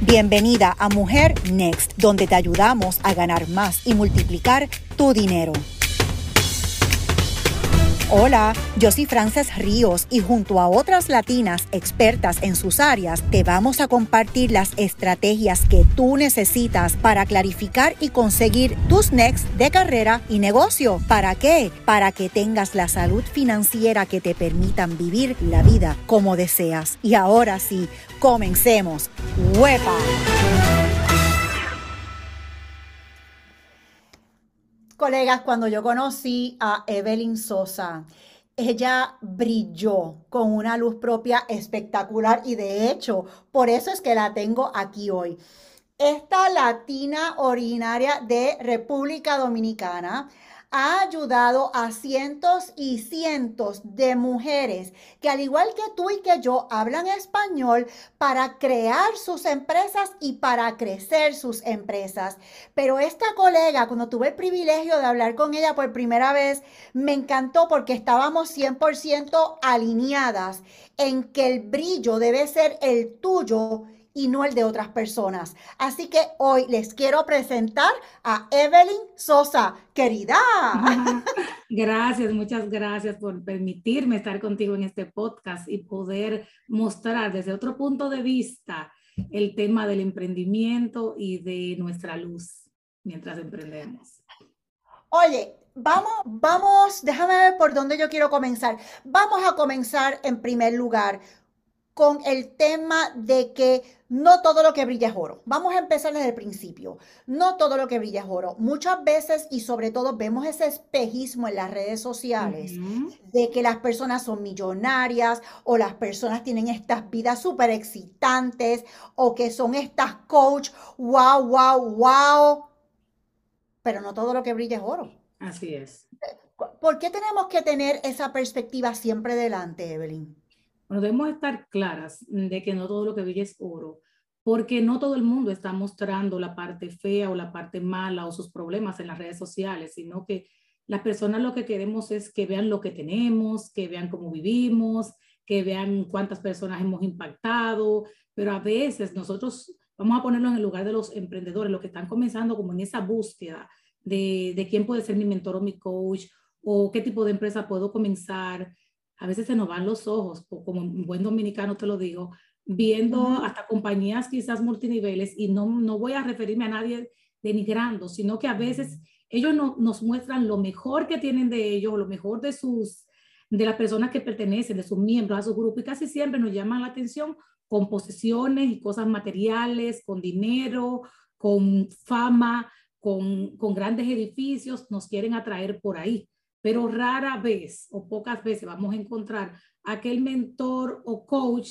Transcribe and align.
Bienvenida 0.00 0.76
a 0.78 0.88
Mujer 0.88 1.34
Next, 1.50 1.94
donde 1.96 2.28
te 2.28 2.36
ayudamos 2.36 3.00
a 3.02 3.14
ganar 3.14 3.48
más 3.48 3.84
y 3.84 3.94
multiplicar 3.94 4.68
tu 4.96 5.12
dinero. 5.12 5.52
Hola, 8.10 8.54
yo 8.78 8.90
soy 8.90 9.04
Frances 9.04 9.54
Ríos 9.54 10.06
y 10.08 10.20
junto 10.20 10.60
a 10.60 10.68
otras 10.68 11.10
latinas 11.10 11.68
expertas 11.72 12.38
en 12.40 12.56
sus 12.56 12.80
áreas, 12.80 13.22
te 13.30 13.42
vamos 13.42 13.82
a 13.82 13.88
compartir 13.88 14.50
las 14.50 14.70
estrategias 14.78 15.66
que 15.68 15.84
tú 15.94 16.16
necesitas 16.16 16.96
para 16.96 17.26
clarificar 17.26 17.96
y 18.00 18.08
conseguir 18.08 18.78
tus 18.88 19.12
next 19.12 19.46
de 19.58 19.70
carrera 19.70 20.22
y 20.30 20.38
negocio. 20.38 21.02
¿Para 21.06 21.34
qué? 21.34 21.70
Para 21.84 22.10
que 22.10 22.30
tengas 22.30 22.74
la 22.74 22.88
salud 22.88 23.22
financiera 23.22 24.06
que 24.06 24.22
te 24.22 24.34
permitan 24.34 24.96
vivir 24.96 25.36
la 25.42 25.62
vida 25.62 25.94
como 26.06 26.34
deseas. 26.34 26.98
Y 27.02 27.12
ahora 27.12 27.58
sí, 27.58 27.90
comencemos. 28.20 29.10
¡Huepa! 29.58 29.92
Colegas, 34.98 35.42
cuando 35.42 35.68
yo 35.68 35.84
conocí 35.84 36.56
a 36.58 36.82
Evelyn 36.88 37.36
Sosa, 37.36 38.04
ella 38.56 39.16
brilló 39.20 40.24
con 40.28 40.50
una 40.50 40.76
luz 40.76 40.96
propia 40.96 41.44
espectacular 41.48 42.42
y 42.44 42.56
de 42.56 42.90
hecho, 42.90 43.24
por 43.52 43.70
eso 43.70 43.92
es 43.92 44.00
que 44.00 44.16
la 44.16 44.34
tengo 44.34 44.72
aquí 44.74 45.08
hoy. 45.10 45.38
Esta 45.98 46.48
latina 46.50 47.34
originaria 47.36 48.22
de 48.26 48.58
República 48.60 49.38
Dominicana 49.38 50.30
ha 50.70 51.00
ayudado 51.00 51.70
a 51.74 51.92
cientos 51.92 52.72
y 52.76 52.98
cientos 52.98 53.80
de 53.84 54.16
mujeres 54.16 54.92
que 55.20 55.30
al 55.30 55.40
igual 55.40 55.68
que 55.74 55.82
tú 55.96 56.10
y 56.10 56.20
que 56.20 56.40
yo 56.40 56.68
hablan 56.70 57.06
español 57.06 57.86
para 58.18 58.58
crear 58.58 59.16
sus 59.16 59.46
empresas 59.46 60.12
y 60.20 60.34
para 60.34 60.76
crecer 60.76 61.34
sus 61.34 61.64
empresas. 61.64 62.36
Pero 62.74 62.98
esta 62.98 63.26
colega, 63.34 63.86
cuando 63.86 64.08
tuve 64.08 64.28
el 64.28 64.34
privilegio 64.34 64.98
de 64.98 65.06
hablar 65.06 65.34
con 65.34 65.54
ella 65.54 65.74
por 65.74 65.92
primera 65.92 66.32
vez, 66.32 66.62
me 66.92 67.14
encantó 67.14 67.66
porque 67.68 67.94
estábamos 67.94 68.56
100% 68.56 69.58
alineadas 69.62 70.62
en 70.98 71.24
que 71.24 71.46
el 71.46 71.60
brillo 71.60 72.18
debe 72.18 72.46
ser 72.46 72.78
el 72.82 73.18
tuyo 73.20 73.84
y 74.14 74.28
no 74.28 74.44
el 74.44 74.54
de 74.54 74.64
otras 74.64 74.88
personas. 74.88 75.54
Así 75.78 76.08
que 76.08 76.18
hoy 76.38 76.66
les 76.68 76.94
quiero 76.94 77.24
presentar 77.24 77.92
a 78.24 78.48
Evelyn 78.50 79.00
Sosa, 79.16 79.74
querida. 79.94 80.36
Gracias, 81.70 82.32
muchas 82.32 82.68
gracias 82.70 83.16
por 83.16 83.44
permitirme 83.44 84.16
estar 84.16 84.40
contigo 84.40 84.74
en 84.74 84.84
este 84.84 85.06
podcast 85.06 85.68
y 85.68 85.78
poder 85.78 86.48
mostrar 86.66 87.32
desde 87.32 87.52
otro 87.52 87.76
punto 87.76 88.08
de 88.08 88.22
vista 88.22 88.90
el 89.30 89.54
tema 89.54 89.86
del 89.86 90.00
emprendimiento 90.00 91.14
y 91.18 91.38
de 91.38 91.76
nuestra 91.78 92.16
luz 92.16 92.70
mientras 93.04 93.38
emprendemos. 93.38 94.22
Oye, 95.10 95.56
vamos, 95.74 96.12
vamos, 96.26 97.02
déjame 97.02 97.34
ver 97.34 97.58
por 97.58 97.72
dónde 97.72 97.98
yo 97.98 98.08
quiero 98.08 98.28
comenzar. 98.30 98.76
Vamos 99.04 99.40
a 99.46 99.54
comenzar 99.54 100.20
en 100.22 100.40
primer 100.40 100.74
lugar 100.74 101.20
con 101.98 102.20
el 102.24 102.54
tema 102.54 103.10
de 103.16 103.52
que 103.52 103.82
no 104.08 104.40
todo 104.40 104.62
lo 104.62 104.72
que 104.72 104.84
brilla 104.84 105.08
es 105.08 105.14
oro. 105.16 105.42
Vamos 105.46 105.74
a 105.74 105.80
empezar 105.80 106.12
desde 106.12 106.28
el 106.28 106.34
principio. 106.36 106.98
No 107.26 107.56
todo 107.56 107.76
lo 107.76 107.88
que 107.88 107.98
brilla 107.98 108.20
es 108.20 108.26
oro. 108.28 108.54
Muchas 108.60 109.02
veces 109.02 109.48
y 109.50 109.62
sobre 109.62 109.90
todo 109.90 110.16
vemos 110.16 110.46
ese 110.46 110.66
espejismo 110.66 111.48
en 111.48 111.56
las 111.56 111.72
redes 111.72 112.00
sociales 112.00 112.74
de 113.32 113.50
que 113.50 113.62
las 113.62 113.78
personas 113.78 114.22
son 114.22 114.44
millonarias 114.44 115.42
o 115.64 115.76
las 115.76 115.94
personas 115.94 116.44
tienen 116.44 116.68
estas 116.68 117.10
vidas 117.10 117.42
súper 117.42 117.70
excitantes 117.70 118.84
o 119.16 119.34
que 119.34 119.50
son 119.50 119.74
estas 119.74 120.14
coach, 120.28 120.70
wow, 120.98 121.48
wow, 121.48 121.96
wow. 121.96 122.64
Pero 123.82 124.00
no 124.02 124.14
todo 124.14 124.34
lo 124.34 124.44
que 124.44 124.54
brilla 124.54 124.76
es 124.76 124.84
oro. 124.84 125.10
Así 125.40 125.74
es. 125.74 126.06
¿Por 126.80 127.00
qué 127.00 127.10
tenemos 127.10 127.48
que 127.48 127.62
tener 127.62 128.00
esa 128.04 128.32
perspectiva 128.32 128.94
siempre 128.94 129.34
delante, 129.34 129.94
Evelyn? 129.94 130.36
Bueno, 130.88 131.02
debemos 131.02 131.28
estar 131.28 131.68
claras 131.68 132.24
de 132.28 132.62
que 132.62 132.74
no 132.74 132.88
todo 132.88 133.04
lo 133.04 133.14
que 133.14 133.22
brilla 133.22 133.42
es 133.42 133.56
oro, 133.58 134.00
porque 134.42 134.80
no 134.80 134.98
todo 134.98 135.14
el 135.14 135.22
mundo 135.22 135.50
está 135.50 135.72
mostrando 135.72 136.40
la 136.40 136.54
parte 136.54 136.88
fea 136.90 137.28
o 137.28 137.34
la 137.34 137.52
parte 137.52 137.80
mala 137.80 138.24
o 138.24 138.32
sus 138.32 138.50
problemas 138.50 138.98
en 138.98 139.08
las 139.08 139.18
redes 139.18 139.38
sociales, 139.38 139.92
sino 139.94 140.24
que 140.24 140.48
las 140.86 141.02
personas 141.02 141.42
lo 141.42 141.54
que 141.54 141.66
queremos 141.66 142.10
es 142.10 142.32
que 142.32 142.46
vean 142.46 142.70
lo 142.70 142.80
que 142.80 142.90
tenemos, 142.90 143.70
que 143.70 143.88
vean 143.88 144.08
cómo 144.08 144.30
vivimos, 144.30 145.12
que 145.44 145.62
vean 145.62 146.04
cuántas 146.04 146.40
personas 146.40 146.80
hemos 146.80 147.02
impactado, 147.02 148.06
pero 148.32 148.52
a 148.52 148.58
veces 148.58 149.14
nosotros 149.14 149.76
vamos 149.98 150.18
a 150.18 150.22
ponerlo 150.22 150.48
en 150.48 150.56
el 150.56 150.62
lugar 150.62 150.86
de 150.86 150.92
los 150.92 151.14
emprendedores, 151.14 151.70
los 151.70 151.82
que 151.82 151.88
están 151.88 152.08
comenzando 152.08 152.56
como 152.56 152.72
en 152.72 152.80
esa 152.80 153.00
búsqueda 153.00 153.68
de, 154.00 154.54
de 154.56 154.66
quién 154.66 154.86
puede 154.86 155.02
ser 155.02 155.16
mi 155.16 155.26
mentor 155.26 155.56
o 155.56 155.60
mi 155.60 155.78
coach 155.78 156.24
o 156.62 156.90
qué 156.90 157.02
tipo 157.02 157.26
de 157.26 157.32
empresa 157.32 157.68
puedo 157.68 157.92
comenzar 157.92 158.72
a 159.18 159.26
veces 159.26 159.46
se 159.46 159.56
nos 159.56 159.68
van 159.68 159.86
los 159.86 160.06
ojos, 160.06 160.46
como 160.48 160.80
un 160.80 161.04
buen 161.04 161.22
dominicano 161.22 161.76
te 161.76 161.86
lo 161.86 161.98
digo, 161.98 162.30
viendo 162.64 163.42
hasta 163.42 163.66
compañías 163.66 164.28
quizás 164.28 164.62
multiniveles 164.62 165.34
y 165.36 165.52
no, 165.52 165.80
no 165.80 165.98
voy 165.98 166.12
a 166.12 166.22
referirme 166.22 166.66
a 166.66 166.68
nadie 166.68 167.10
denigrando, 167.42 168.08
sino 168.08 168.38
que 168.38 168.46
a 168.46 168.54
veces 168.54 169.00
ellos 169.28 169.54
no, 169.54 169.76
nos 169.78 170.02
muestran 170.02 170.46
lo 170.46 170.56
mejor 170.56 171.06
que 171.06 171.18
tienen 171.18 171.50
de 171.50 171.68
ellos, 171.68 171.98
lo 171.98 172.06
mejor 172.06 172.40
de 172.40 172.52
sus 172.52 173.04
de 173.50 173.64
las 173.64 173.76
personas 173.76 174.10
que 174.10 174.20
pertenecen, 174.20 174.76
de 174.76 174.82
sus 174.82 174.98
miembros, 174.98 175.38
a 175.38 175.42
su 175.42 175.54
grupo, 175.54 175.80
y 175.80 175.84
casi 175.84 176.06
siempre 176.06 176.38
nos 176.38 176.52
llaman 176.52 176.82
la 176.82 176.88
atención 176.88 177.34
con 177.66 177.88
posesiones 177.88 178.70
y 178.70 178.78
cosas 178.78 179.06
materiales, 179.06 180.02
con 180.04 180.20
dinero, 180.20 181.00
con 181.38 181.88
fama, 182.04 182.70
con, 183.00 183.56
con 183.56 183.72
grandes 183.72 184.06
edificios, 184.06 184.90
nos 184.90 185.08
quieren 185.08 185.32
atraer 185.32 185.80
por 185.80 185.96
ahí 185.96 186.28
pero 186.68 186.86
rara 186.86 187.38
vez 187.38 187.88
o 187.92 188.06
pocas 188.06 188.44
veces 188.44 188.66
vamos 188.66 188.92
a 188.92 188.98
encontrar 188.98 189.58
aquel 189.84 190.20
mentor 190.20 191.00
o 191.06 191.24
coach 191.24 191.70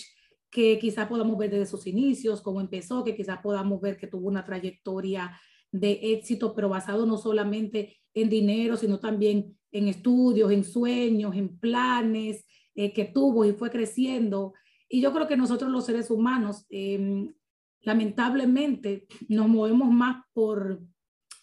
que 0.50 0.80
quizá 0.80 1.08
podamos 1.08 1.38
ver 1.38 1.52
desde 1.52 1.68
sus 1.68 1.86
inicios, 1.86 2.42
cómo 2.42 2.60
empezó, 2.62 3.04
que 3.04 3.16
quizá 3.16 3.40
podamos 3.40 3.80
ver 3.80 3.96
que 3.96 4.08
tuvo 4.08 4.28
una 4.28 4.44
trayectoria 4.44 5.40
de 5.72 6.00
éxito, 6.02 6.56
pero 6.56 6.70
basado 6.70 7.06
no 7.06 7.20
solamente 7.20 7.96
en 8.16 8.28
dinero, 8.28 8.76
sino 8.76 9.00
también 9.00 9.56
en 9.72 9.88
estudios, 9.88 10.52
en 10.52 10.64
sueños, 10.64 11.36
en 11.36 11.60
planes 11.60 12.44
eh, 12.74 12.92
que 12.92 13.06
tuvo 13.06 13.46
y 13.46 13.54
fue 13.54 13.70
creciendo. 13.70 14.56
Y 14.90 15.00
yo 15.00 15.14
creo 15.14 15.28
que 15.28 15.38
nosotros 15.38 15.70
los 15.70 15.86
seres 15.86 16.10
humanos, 16.10 16.66
em, 16.72 17.36
lamentablemente, 17.82 19.06
nos 19.30 19.48
movemos 19.48 19.92
más 19.92 20.26
por 20.34 20.82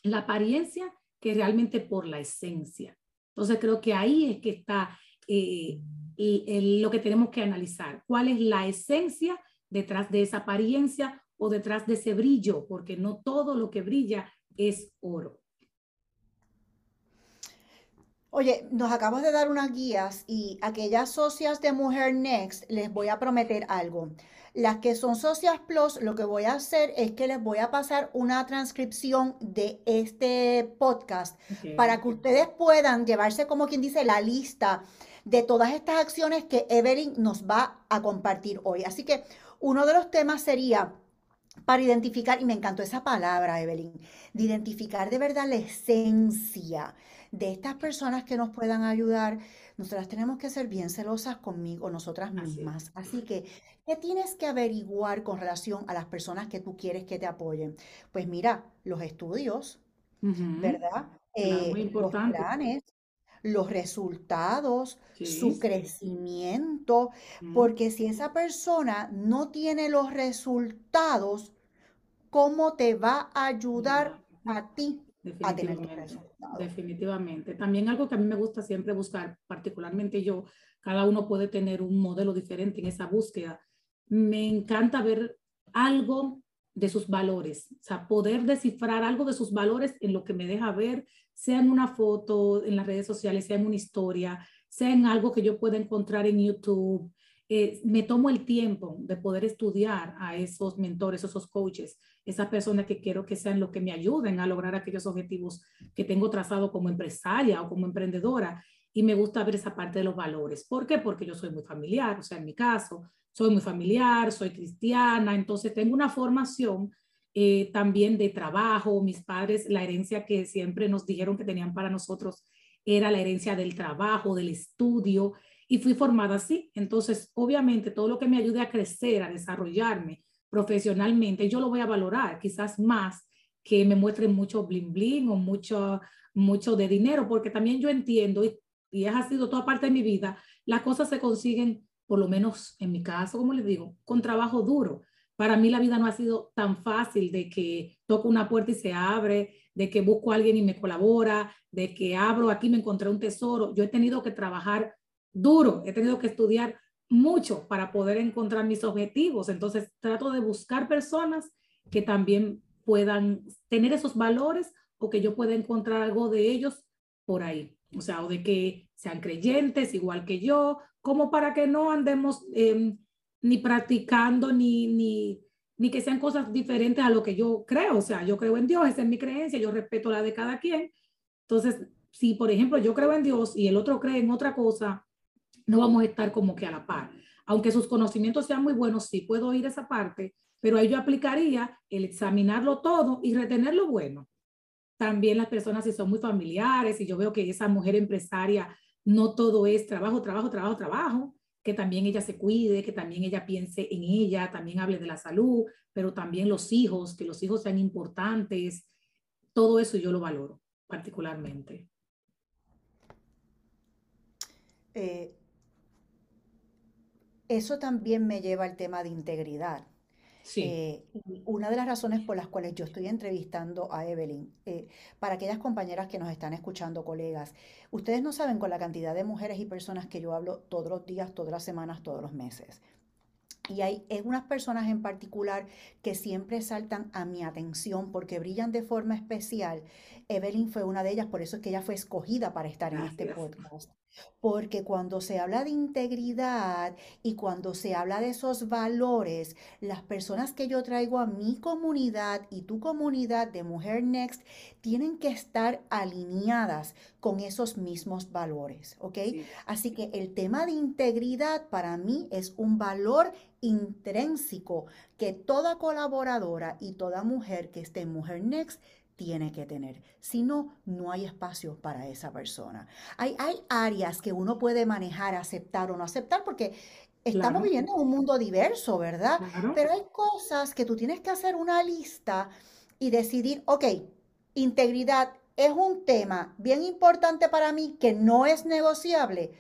la 0.02 0.18
apariencia 0.18 0.92
que 1.20 1.34
realmente 1.34 1.78
por 1.78 2.08
la 2.08 2.18
esencia. 2.18 2.98
Entonces 3.36 3.58
creo 3.60 3.80
que 3.80 3.94
ahí 3.94 4.30
es 4.30 4.40
que 4.40 4.50
está 4.50 4.98
eh, 5.26 5.80
lo 6.16 6.90
que 6.90 7.00
tenemos 7.00 7.30
que 7.30 7.42
analizar. 7.42 8.02
¿Cuál 8.06 8.28
es 8.28 8.40
la 8.40 8.66
esencia 8.66 9.40
detrás 9.68 10.10
de 10.10 10.22
esa 10.22 10.38
apariencia 10.38 11.20
o 11.36 11.48
detrás 11.48 11.86
de 11.86 11.94
ese 11.94 12.14
brillo? 12.14 12.66
Porque 12.66 12.96
no 12.96 13.20
todo 13.24 13.56
lo 13.56 13.70
que 13.70 13.82
brilla 13.82 14.32
es 14.56 14.92
oro. 15.00 15.40
Oye, 18.30 18.66
nos 18.72 18.90
acabas 18.90 19.22
de 19.22 19.30
dar 19.30 19.48
unas 19.48 19.72
guías 19.72 20.24
y 20.26 20.58
aquellas 20.60 21.10
socias 21.10 21.60
de 21.60 21.72
Mujer 21.72 22.14
Next 22.14 22.68
les 22.68 22.92
voy 22.92 23.08
a 23.08 23.20
prometer 23.20 23.64
algo. 23.68 24.10
Las 24.54 24.78
que 24.78 24.94
son 24.94 25.16
socias 25.16 25.58
plus, 25.66 26.00
lo 26.00 26.14
que 26.14 26.22
voy 26.22 26.44
a 26.44 26.54
hacer 26.54 26.92
es 26.96 27.10
que 27.12 27.26
les 27.26 27.42
voy 27.42 27.58
a 27.58 27.72
pasar 27.72 28.10
una 28.12 28.46
transcripción 28.46 29.36
de 29.40 29.82
este 29.84 30.72
podcast 30.78 31.36
para 31.76 32.00
que 32.00 32.08
ustedes 32.08 32.46
puedan 32.46 33.04
llevarse, 33.04 33.48
como 33.48 33.66
quien 33.66 33.80
dice, 33.80 34.04
la 34.04 34.20
lista 34.20 34.84
de 35.24 35.42
todas 35.42 35.72
estas 35.72 36.00
acciones 36.00 36.44
que 36.44 36.66
Evelyn 36.70 37.14
nos 37.16 37.50
va 37.50 37.80
a 37.88 38.00
compartir 38.00 38.60
hoy. 38.62 38.84
Así 38.84 39.02
que 39.04 39.24
uno 39.58 39.86
de 39.86 39.94
los 39.94 40.12
temas 40.12 40.42
sería 40.42 40.92
para 41.64 41.82
identificar, 41.82 42.40
y 42.40 42.44
me 42.44 42.52
encantó 42.52 42.82
esa 42.82 43.04
palabra, 43.04 43.60
Evelyn, 43.60 44.00
de 44.32 44.42
identificar 44.42 45.10
de 45.10 45.18
verdad 45.18 45.48
la 45.48 45.56
esencia 45.56 46.94
de 47.30 47.52
estas 47.52 47.74
personas 47.74 48.24
que 48.24 48.36
nos 48.36 48.50
puedan 48.50 48.82
ayudar. 48.82 49.38
Nosotras 49.76 50.08
tenemos 50.08 50.38
que 50.38 50.50
ser 50.50 50.68
bien 50.68 50.90
celosas 50.90 51.38
conmigo, 51.38 51.90
nosotras 51.90 52.32
mismas. 52.32 52.92
Así 52.94 53.22
que 53.22 53.44
¿Qué 53.86 53.96
tienes 53.96 54.34
que 54.34 54.46
averiguar 54.46 55.22
con 55.22 55.38
relación 55.38 55.84
a 55.88 55.94
las 55.94 56.06
personas 56.06 56.46
que 56.46 56.60
tú 56.60 56.74
quieres 56.76 57.04
que 57.04 57.18
te 57.18 57.26
apoyen? 57.26 57.76
Pues 58.12 58.26
mira, 58.26 58.64
los 58.82 59.02
estudios, 59.02 59.78
¿verdad? 60.22 61.08
Eh, 61.34 61.90
los 61.92 62.10
planes, 62.10 62.82
los 63.44 63.70
resultados, 63.70 64.98
su 65.22 65.60
crecimiento, 65.60 67.10
porque 67.54 67.92
si 67.92 68.06
esa 68.06 68.32
persona 68.32 69.08
no 69.12 69.50
tiene 69.50 69.88
los 69.88 70.12
resultados, 70.12 71.52
¿cómo 72.30 72.74
te 72.74 72.96
va 72.96 73.30
a 73.32 73.46
ayudar 73.46 74.20
a 74.44 74.74
ti 74.74 75.00
a 75.44 75.54
tener 75.54 75.78
tus 75.78 75.94
resultados? 75.94 76.58
Definitivamente. 76.58 77.54
También 77.54 77.88
algo 77.88 78.08
que 78.08 78.16
a 78.16 78.18
mí 78.18 78.26
me 78.26 78.34
gusta 78.34 78.62
siempre 78.62 78.92
buscar, 78.92 79.38
particularmente 79.46 80.20
yo, 80.24 80.44
cada 80.80 81.06
uno 81.06 81.28
puede 81.28 81.46
tener 81.46 81.80
un 81.80 81.96
modelo 81.98 82.32
diferente 82.32 82.80
en 82.80 82.88
esa 82.88 83.06
búsqueda 83.06 83.60
me 84.08 84.46
encanta 84.46 85.02
ver 85.02 85.38
algo 85.72 86.42
de 86.74 86.88
sus 86.88 87.08
valores, 87.08 87.68
o 87.72 87.82
sea, 87.82 88.08
poder 88.08 88.42
descifrar 88.42 89.04
algo 89.04 89.24
de 89.24 89.32
sus 89.32 89.52
valores 89.52 89.96
en 90.00 90.12
lo 90.12 90.24
que 90.24 90.34
me 90.34 90.46
deja 90.46 90.72
ver, 90.72 91.06
sea 91.34 91.60
en 91.60 91.70
una 91.70 91.88
foto 91.88 92.64
en 92.64 92.76
las 92.76 92.86
redes 92.86 93.06
sociales, 93.06 93.46
sea 93.46 93.56
en 93.56 93.66
una 93.66 93.76
historia, 93.76 94.46
sea 94.68 94.92
en 94.92 95.06
algo 95.06 95.32
que 95.32 95.42
yo 95.42 95.58
pueda 95.58 95.76
encontrar 95.76 96.26
en 96.26 96.42
YouTube. 96.42 97.12
Eh, 97.48 97.80
me 97.84 98.02
tomo 98.02 98.30
el 98.30 98.44
tiempo 98.44 98.96
de 99.00 99.16
poder 99.16 99.44
estudiar 99.44 100.14
a 100.18 100.36
esos 100.36 100.78
mentores, 100.78 101.22
esos 101.22 101.46
coaches, 101.46 101.98
esas 102.24 102.48
personas 102.48 102.86
que 102.86 103.00
quiero 103.00 103.26
que 103.26 103.36
sean 103.36 103.60
lo 103.60 103.70
que 103.70 103.80
me 103.80 103.92
ayuden 103.92 104.40
a 104.40 104.46
lograr 104.46 104.74
aquellos 104.74 105.06
objetivos 105.06 105.62
que 105.94 106.04
tengo 106.04 106.30
trazado 106.30 106.72
como 106.72 106.88
empresaria 106.88 107.60
o 107.60 107.68
como 107.68 107.86
emprendedora. 107.86 108.64
Y 108.92 109.02
me 109.02 109.14
gusta 109.14 109.44
ver 109.44 109.56
esa 109.56 109.74
parte 109.74 109.98
de 109.98 110.04
los 110.04 110.16
valores. 110.16 110.64
¿Por 110.64 110.86
qué? 110.86 110.98
Porque 110.98 111.26
yo 111.26 111.34
soy 111.34 111.50
muy 111.50 111.62
familiar, 111.62 112.18
o 112.18 112.22
sea, 112.22 112.38
en 112.38 112.44
mi 112.44 112.54
caso, 112.54 113.02
soy 113.32 113.50
muy 113.50 113.60
familiar, 113.60 114.30
soy 114.30 114.50
cristiana, 114.50 115.34
entonces 115.34 115.74
tengo 115.74 115.92
una 115.92 116.08
formación 116.08 116.92
eh, 117.34 117.70
también 117.72 118.16
de 118.16 118.28
trabajo. 118.28 119.02
Mis 119.02 119.22
padres, 119.22 119.66
la 119.68 119.82
herencia 119.82 120.24
que 120.24 120.46
siempre 120.46 120.88
nos 120.88 121.04
dijeron 121.06 121.36
que 121.36 121.44
tenían 121.44 121.74
para 121.74 121.90
nosotros 121.90 122.44
era 122.84 123.10
la 123.10 123.20
herencia 123.20 123.56
del 123.56 123.74
trabajo, 123.74 124.34
del 124.34 124.48
estudio, 124.50 125.34
y 125.66 125.78
fui 125.78 125.94
formada 125.94 126.36
así. 126.36 126.70
Entonces, 126.74 127.30
obviamente, 127.34 127.90
todo 127.90 128.08
lo 128.08 128.18
que 128.18 128.28
me 128.28 128.38
ayude 128.38 128.60
a 128.60 128.70
crecer, 128.70 129.22
a 129.22 129.30
desarrollarme 129.30 130.22
profesionalmente, 130.50 131.48
yo 131.48 131.58
lo 131.60 131.68
voy 131.68 131.80
a 131.80 131.86
valorar, 131.86 132.38
quizás 132.38 132.78
más 132.78 133.26
que 133.64 133.84
me 133.84 133.96
muestren 133.96 134.34
mucho 134.34 134.66
bling 134.66 134.92
bling 134.92 135.28
o 135.28 135.36
mucho, 135.36 136.00
mucho 136.34 136.76
de 136.76 136.86
dinero, 136.86 137.26
porque 137.26 137.50
también 137.50 137.80
yo 137.80 137.88
entiendo, 137.88 138.44
y, 138.44 138.56
y 138.90 139.06
ha 139.06 139.26
sido 139.28 139.48
toda 139.48 139.64
parte 139.64 139.86
de 139.86 139.92
mi 139.92 140.02
vida, 140.02 140.38
las 140.66 140.82
cosas 140.82 141.08
se 141.08 141.18
consiguen 141.18 141.84
por 142.06 142.18
lo 142.18 142.28
menos 142.28 142.76
en 142.78 142.92
mi 142.92 143.02
caso, 143.02 143.38
como 143.38 143.52
les 143.52 143.64
digo, 143.64 143.96
con 144.04 144.20
trabajo 144.20 144.62
duro. 144.62 145.02
Para 145.36 145.56
mí 145.56 145.70
la 145.70 145.80
vida 145.80 145.98
no 145.98 146.06
ha 146.06 146.12
sido 146.12 146.52
tan 146.54 146.82
fácil 146.82 147.32
de 147.32 147.48
que 147.48 147.98
toco 148.06 148.28
una 148.28 148.48
puerta 148.48 148.70
y 148.70 148.74
se 148.74 148.92
abre, 148.92 149.54
de 149.74 149.90
que 149.90 150.00
busco 150.00 150.32
a 150.32 150.36
alguien 150.36 150.56
y 150.56 150.62
me 150.62 150.78
colabora, 150.80 151.54
de 151.70 151.94
que 151.94 152.16
abro 152.16 152.50
aquí 152.50 152.68
me 152.68 152.78
encontré 152.78 153.08
un 153.08 153.18
tesoro. 153.18 153.74
Yo 153.74 153.82
he 153.84 153.88
tenido 153.88 154.22
que 154.22 154.30
trabajar 154.30 154.94
duro, 155.32 155.82
he 155.84 155.92
tenido 155.92 156.18
que 156.18 156.28
estudiar 156.28 156.78
mucho 157.08 157.66
para 157.68 157.92
poder 157.92 158.18
encontrar 158.18 158.64
mis 158.64 158.84
objetivos. 158.84 159.48
Entonces 159.48 159.90
trato 160.00 160.30
de 160.30 160.40
buscar 160.40 160.88
personas 160.88 161.50
que 161.90 162.02
también 162.02 162.62
puedan 162.84 163.44
tener 163.68 163.92
esos 163.92 164.14
valores 164.14 164.72
o 164.98 165.10
que 165.10 165.20
yo 165.20 165.34
pueda 165.34 165.54
encontrar 165.54 166.02
algo 166.02 166.28
de 166.28 166.50
ellos 166.50 166.84
por 167.24 167.42
ahí. 167.42 167.76
O 167.96 168.00
sea, 168.00 168.24
o 168.24 168.28
de 168.28 168.42
que 168.42 168.88
sean 168.94 169.20
creyentes 169.20 169.94
igual 169.94 170.24
que 170.24 170.40
yo, 170.40 170.78
como 171.00 171.30
para 171.30 171.52
que 171.54 171.66
no 171.66 171.90
andemos 171.90 172.44
em, 172.54 172.98
ni 173.44 173.58
practicando 173.58 174.52
ni, 174.52 174.86
ni, 174.86 175.44
ni 175.76 175.90
que 175.90 176.00
sean 176.00 176.18
cosas 176.18 176.50
diferentes 176.50 177.04
a 177.04 177.10
lo 177.10 177.22
que 177.22 177.36
yo 177.36 177.66
creo. 177.66 177.98
O 177.98 178.00
sea, 178.00 178.24
yo 178.24 178.38
creo 178.38 178.56
en 178.56 178.66
Dios, 178.66 178.88
esa 178.88 179.02
es 179.02 179.08
mi 179.08 179.18
creencia, 179.18 179.58
yo 179.58 179.70
respeto 179.70 180.10
la 180.10 180.22
de 180.22 180.32
cada 180.32 180.58
quien. 180.58 180.90
Entonces, 181.42 181.86
si 182.10 182.34
por 182.36 182.50
ejemplo 182.50 182.78
yo 182.78 182.94
creo 182.94 183.12
en 183.12 183.22
Dios 183.22 183.54
y 183.54 183.68
el 183.68 183.76
otro 183.76 184.00
cree 184.00 184.18
en 184.18 184.30
otra 184.30 184.54
cosa, 184.54 185.06
no 185.66 185.80
vamos 185.80 186.00
a 186.02 186.06
estar 186.06 186.32
como 186.32 186.56
que 186.56 186.64
a 186.64 186.70
la 186.70 186.86
par. 186.86 187.10
Aunque 187.44 187.70
sus 187.70 187.86
conocimientos 187.86 188.46
sean 188.46 188.62
muy 188.62 188.72
buenos, 188.72 189.08
sí 189.10 189.20
puedo 189.20 189.48
oír 189.48 189.66
esa 189.66 189.86
parte, 189.88 190.34
pero 190.60 190.78
ahí 190.78 190.88
yo 190.88 190.96
aplicaría 190.96 191.78
el 191.90 192.04
examinarlo 192.04 192.78
todo 192.78 193.20
y 193.22 193.34
retener 193.34 193.74
lo 193.74 193.88
bueno. 193.88 194.26
También 194.96 195.36
las 195.36 195.48
personas 195.48 195.84
si 195.84 195.92
son 195.92 196.08
muy 196.08 196.18
familiares 196.18 196.98
y 196.98 197.06
yo 197.06 197.18
veo 197.18 197.30
que 197.30 197.50
esa 197.50 197.68
mujer 197.68 197.94
empresaria 197.94 198.74
no 199.04 199.34
todo 199.34 199.66
es 199.66 199.86
trabajo, 199.86 200.22
trabajo, 200.22 200.48
trabajo, 200.48 200.76
trabajo, 200.78 201.34
que 201.64 201.74
también 201.74 202.04
ella 202.04 202.20
se 202.20 202.36
cuide, 202.36 202.84
que 202.84 202.92
también 202.92 203.24
ella 203.24 203.46
piense 203.46 203.88
en 203.90 204.02
ella, 204.04 204.50
también 204.52 204.80
hable 204.80 204.98
de 204.98 205.06
la 205.06 205.16
salud, 205.16 205.64
pero 205.94 206.12
también 206.12 206.48
los 206.48 206.70
hijos, 206.72 207.16
que 207.16 207.24
los 207.24 207.42
hijos 207.42 207.62
sean 207.62 207.78
importantes, 207.78 208.86
todo 209.54 209.80
eso 209.80 209.96
yo 209.96 210.12
lo 210.12 210.20
valoro 210.20 210.60
particularmente. 210.86 211.88
Eh, 214.92 215.34
eso 217.48 217.78
también 217.78 218.26
me 218.26 218.42
lleva 218.42 218.64
al 218.64 218.76
tema 218.76 219.02
de 219.02 219.08
integridad. 219.08 219.86
Sí. 220.44 220.62
Eh, 220.62 221.04
una 221.46 221.70
de 221.70 221.76
las 221.76 221.86
razones 221.86 222.20
por 222.20 222.36
las 222.36 222.48
cuales 222.48 222.74
yo 222.74 222.84
estoy 222.84 223.06
entrevistando 223.06 223.90
a 223.90 224.06
Evelyn, 224.06 224.52
eh, 224.66 224.88
para 225.18 225.36
aquellas 225.36 225.58
compañeras 225.58 226.06
que 226.06 226.18
nos 226.18 226.30
están 226.30 226.52
escuchando, 226.52 227.02
colegas, 227.02 227.54
ustedes 227.90 228.22
no 228.22 228.30
saben 228.30 228.58
con 228.58 228.68
la 228.68 228.78
cantidad 228.78 229.14
de 229.14 229.24
mujeres 229.24 229.58
y 229.58 229.64
personas 229.64 230.06
que 230.06 230.20
yo 230.20 230.34
hablo 230.34 230.58
todos 230.68 230.90
los 230.90 231.06
días, 231.06 231.32
todas 231.32 231.50
las 231.50 231.64
semanas, 231.64 232.02
todos 232.02 232.20
los 232.20 232.34
meses. 232.34 232.82
Y 233.70 233.80
hay 233.80 234.06
unas 234.24 234.44
personas 234.44 234.90
en 234.90 235.00
particular 235.00 235.66
que 236.02 236.14
siempre 236.14 236.60
saltan 236.60 237.10
a 237.14 237.24
mi 237.24 237.42
atención 237.42 238.12
porque 238.12 238.38
brillan 238.38 238.70
de 238.70 238.82
forma 238.82 239.14
especial. 239.14 239.82
Evelyn 240.28 240.68
fue 240.68 240.84
una 240.84 241.02
de 241.02 241.12
ellas, 241.12 241.26
por 241.26 241.40
eso 241.40 241.56
es 241.56 241.62
que 241.62 241.70
ella 241.70 241.80
fue 241.80 241.94
escogida 241.94 242.52
para 242.52 242.68
estar 242.68 242.92
en 242.92 243.04
este 243.04 243.32
podcast. 243.32 243.90
Porque 244.40 244.84
cuando 244.84 245.20
se 245.20 245.38
habla 245.38 245.64
de 245.64 245.70
integridad 245.70 246.94
y 247.22 247.34
cuando 247.34 247.74
se 247.74 247.94
habla 247.94 248.20
de 248.20 248.30
esos 248.30 248.68
valores, 248.68 249.56
las 249.80 250.02
personas 250.02 250.52
que 250.52 250.68
yo 250.68 250.82
traigo 250.82 251.18
a 251.18 251.26
mi 251.26 251.60
comunidad 251.60 252.42
y 252.50 252.62
tu 252.62 252.80
comunidad 252.80 253.48
de 253.48 253.62
Mujer 253.62 254.02
Next 254.02 254.42
tienen 254.80 255.18
que 255.18 255.28
estar 255.28 255.82
alineadas 255.88 256.94
con 257.20 257.40
esos 257.40 257.78
mismos 257.78 258.32
valores, 258.32 258.96
¿ok? 259.00 259.18
Así 259.66 259.92
que 259.92 260.10
el 260.12 260.34
tema 260.34 260.66
de 260.66 260.72
integridad 260.72 261.68
para 261.68 261.96
mí 261.96 262.28
es 262.30 262.54
un 262.56 262.76
valor 262.78 263.32
intrínseco 263.60 264.86
que 265.16 265.32
toda 265.32 265.78
colaboradora 265.78 266.76
y 266.80 266.92
toda 266.92 267.24
mujer 267.24 267.70
que 267.70 267.80
esté 267.80 268.02
en 268.02 268.12
Mujer 268.12 268.44
Next 268.44 268.82
tiene 269.16 269.52
que 269.52 269.66
tener. 269.66 270.02
Si 270.20 270.42
no, 270.42 270.76
no 270.84 271.12
hay 271.12 271.24
espacio 271.24 271.80
para 271.80 272.08
esa 272.08 272.32
persona. 272.32 272.86
Hay, 273.16 273.36
hay 273.38 273.60
áreas 273.68 274.20
que 274.20 274.32
uno 274.32 274.58
puede 274.58 274.86
manejar, 274.86 275.34
aceptar 275.34 275.90
o 275.90 275.96
no 275.96 276.04
aceptar, 276.04 276.44
porque 276.44 276.74
estamos 277.24 277.62
viviendo 277.62 277.94
en 277.94 278.00
un 278.00 278.08
mundo 278.08 278.38
diverso, 278.38 278.98
¿verdad? 278.98 279.40
Pero 279.74 279.92
hay 279.92 280.02
cosas 280.12 280.74
que 280.74 280.84
tú 280.84 280.96
tienes 280.96 281.20
que 281.20 281.30
hacer 281.30 281.54
una 281.54 281.82
lista 281.82 282.48
y 282.98 283.10
decidir, 283.10 283.62
ok, 283.66 283.84
integridad 284.54 285.32
es 285.56 285.70
un 285.70 286.04
tema 286.04 286.54
bien 286.58 286.82
importante 286.82 287.48
para 287.48 287.72
mí 287.72 287.96
que 288.00 288.12
no 288.12 288.46
es 288.46 288.66
negociable 288.66 289.52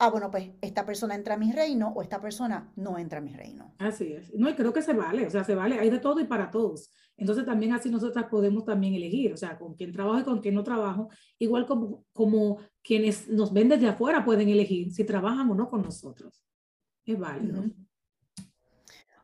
ah, 0.00 0.10
bueno, 0.10 0.30
pues 0.30 0.50
esta 0.62 0.84
persona 0.84 1.14
entra 1.14 1.34
a 1.34 1.38
mi 1.38 1.52
reino 1.52 1.92
o 1.94 2.02
esta 2.02 2.20
persona 2.20 2.72
no 2.76 2.98
entra 2.98 3.18
a 3.18 3.22
mi 3.22 3.34
reino. 3.34 3.74
Así 3.78 4.12
es. 4.12 4.34
No, 4.34 4.48
y 4.48 4.54
creo 4.54 4.72
que 4.72 4.82
se 4.82 4.94
vale, 4.94 5.26
o 5.26 5.30
sea, 5.30 5.44
se 5.44 5.54
vale, 5.54 5.78
hay 5.78 5.90
de 5.90 5.98
todo 5.98 6.18
y 6.20 6.24
para 6.24 6.50
todos. 6.50 6.90
Entonces 7.18 7.44
también 7.44 7.74
así 7.74 7.90
nosotras 7.90 8.24
podemos 8.30 8.64
también 8.64 8.94
elegir, 8.94 9.32
o 9.34 9.36
sea, 9.36 9.58
con 9.58 9.74
quién 9.74 9.92
trabajo 9.92 10.20
y 10.20 10.24
con 10.24 10.40
quién 10.40 10.54
no 10.54 10.64
trabajo, 10.64 11.10
igual 11.38 11.66
como, 11.66 12.04
como 12.14 12.58
quienes 12.82 13.28
nos 13.28 13.52
ven 13.52 13.68
desde 13.68 13.88
afuera 13.88 14.24
pueden 14.24 14.48
elegir 14.48 14.90
si 14.90 15.04
trabajan 15.04 15.50
o 15.50 15.54
no 15.54 15.68
con 15.68 15.82
nosotros. 15.82 16.42
Es 17.04 17.18
válido. 17.18 17.64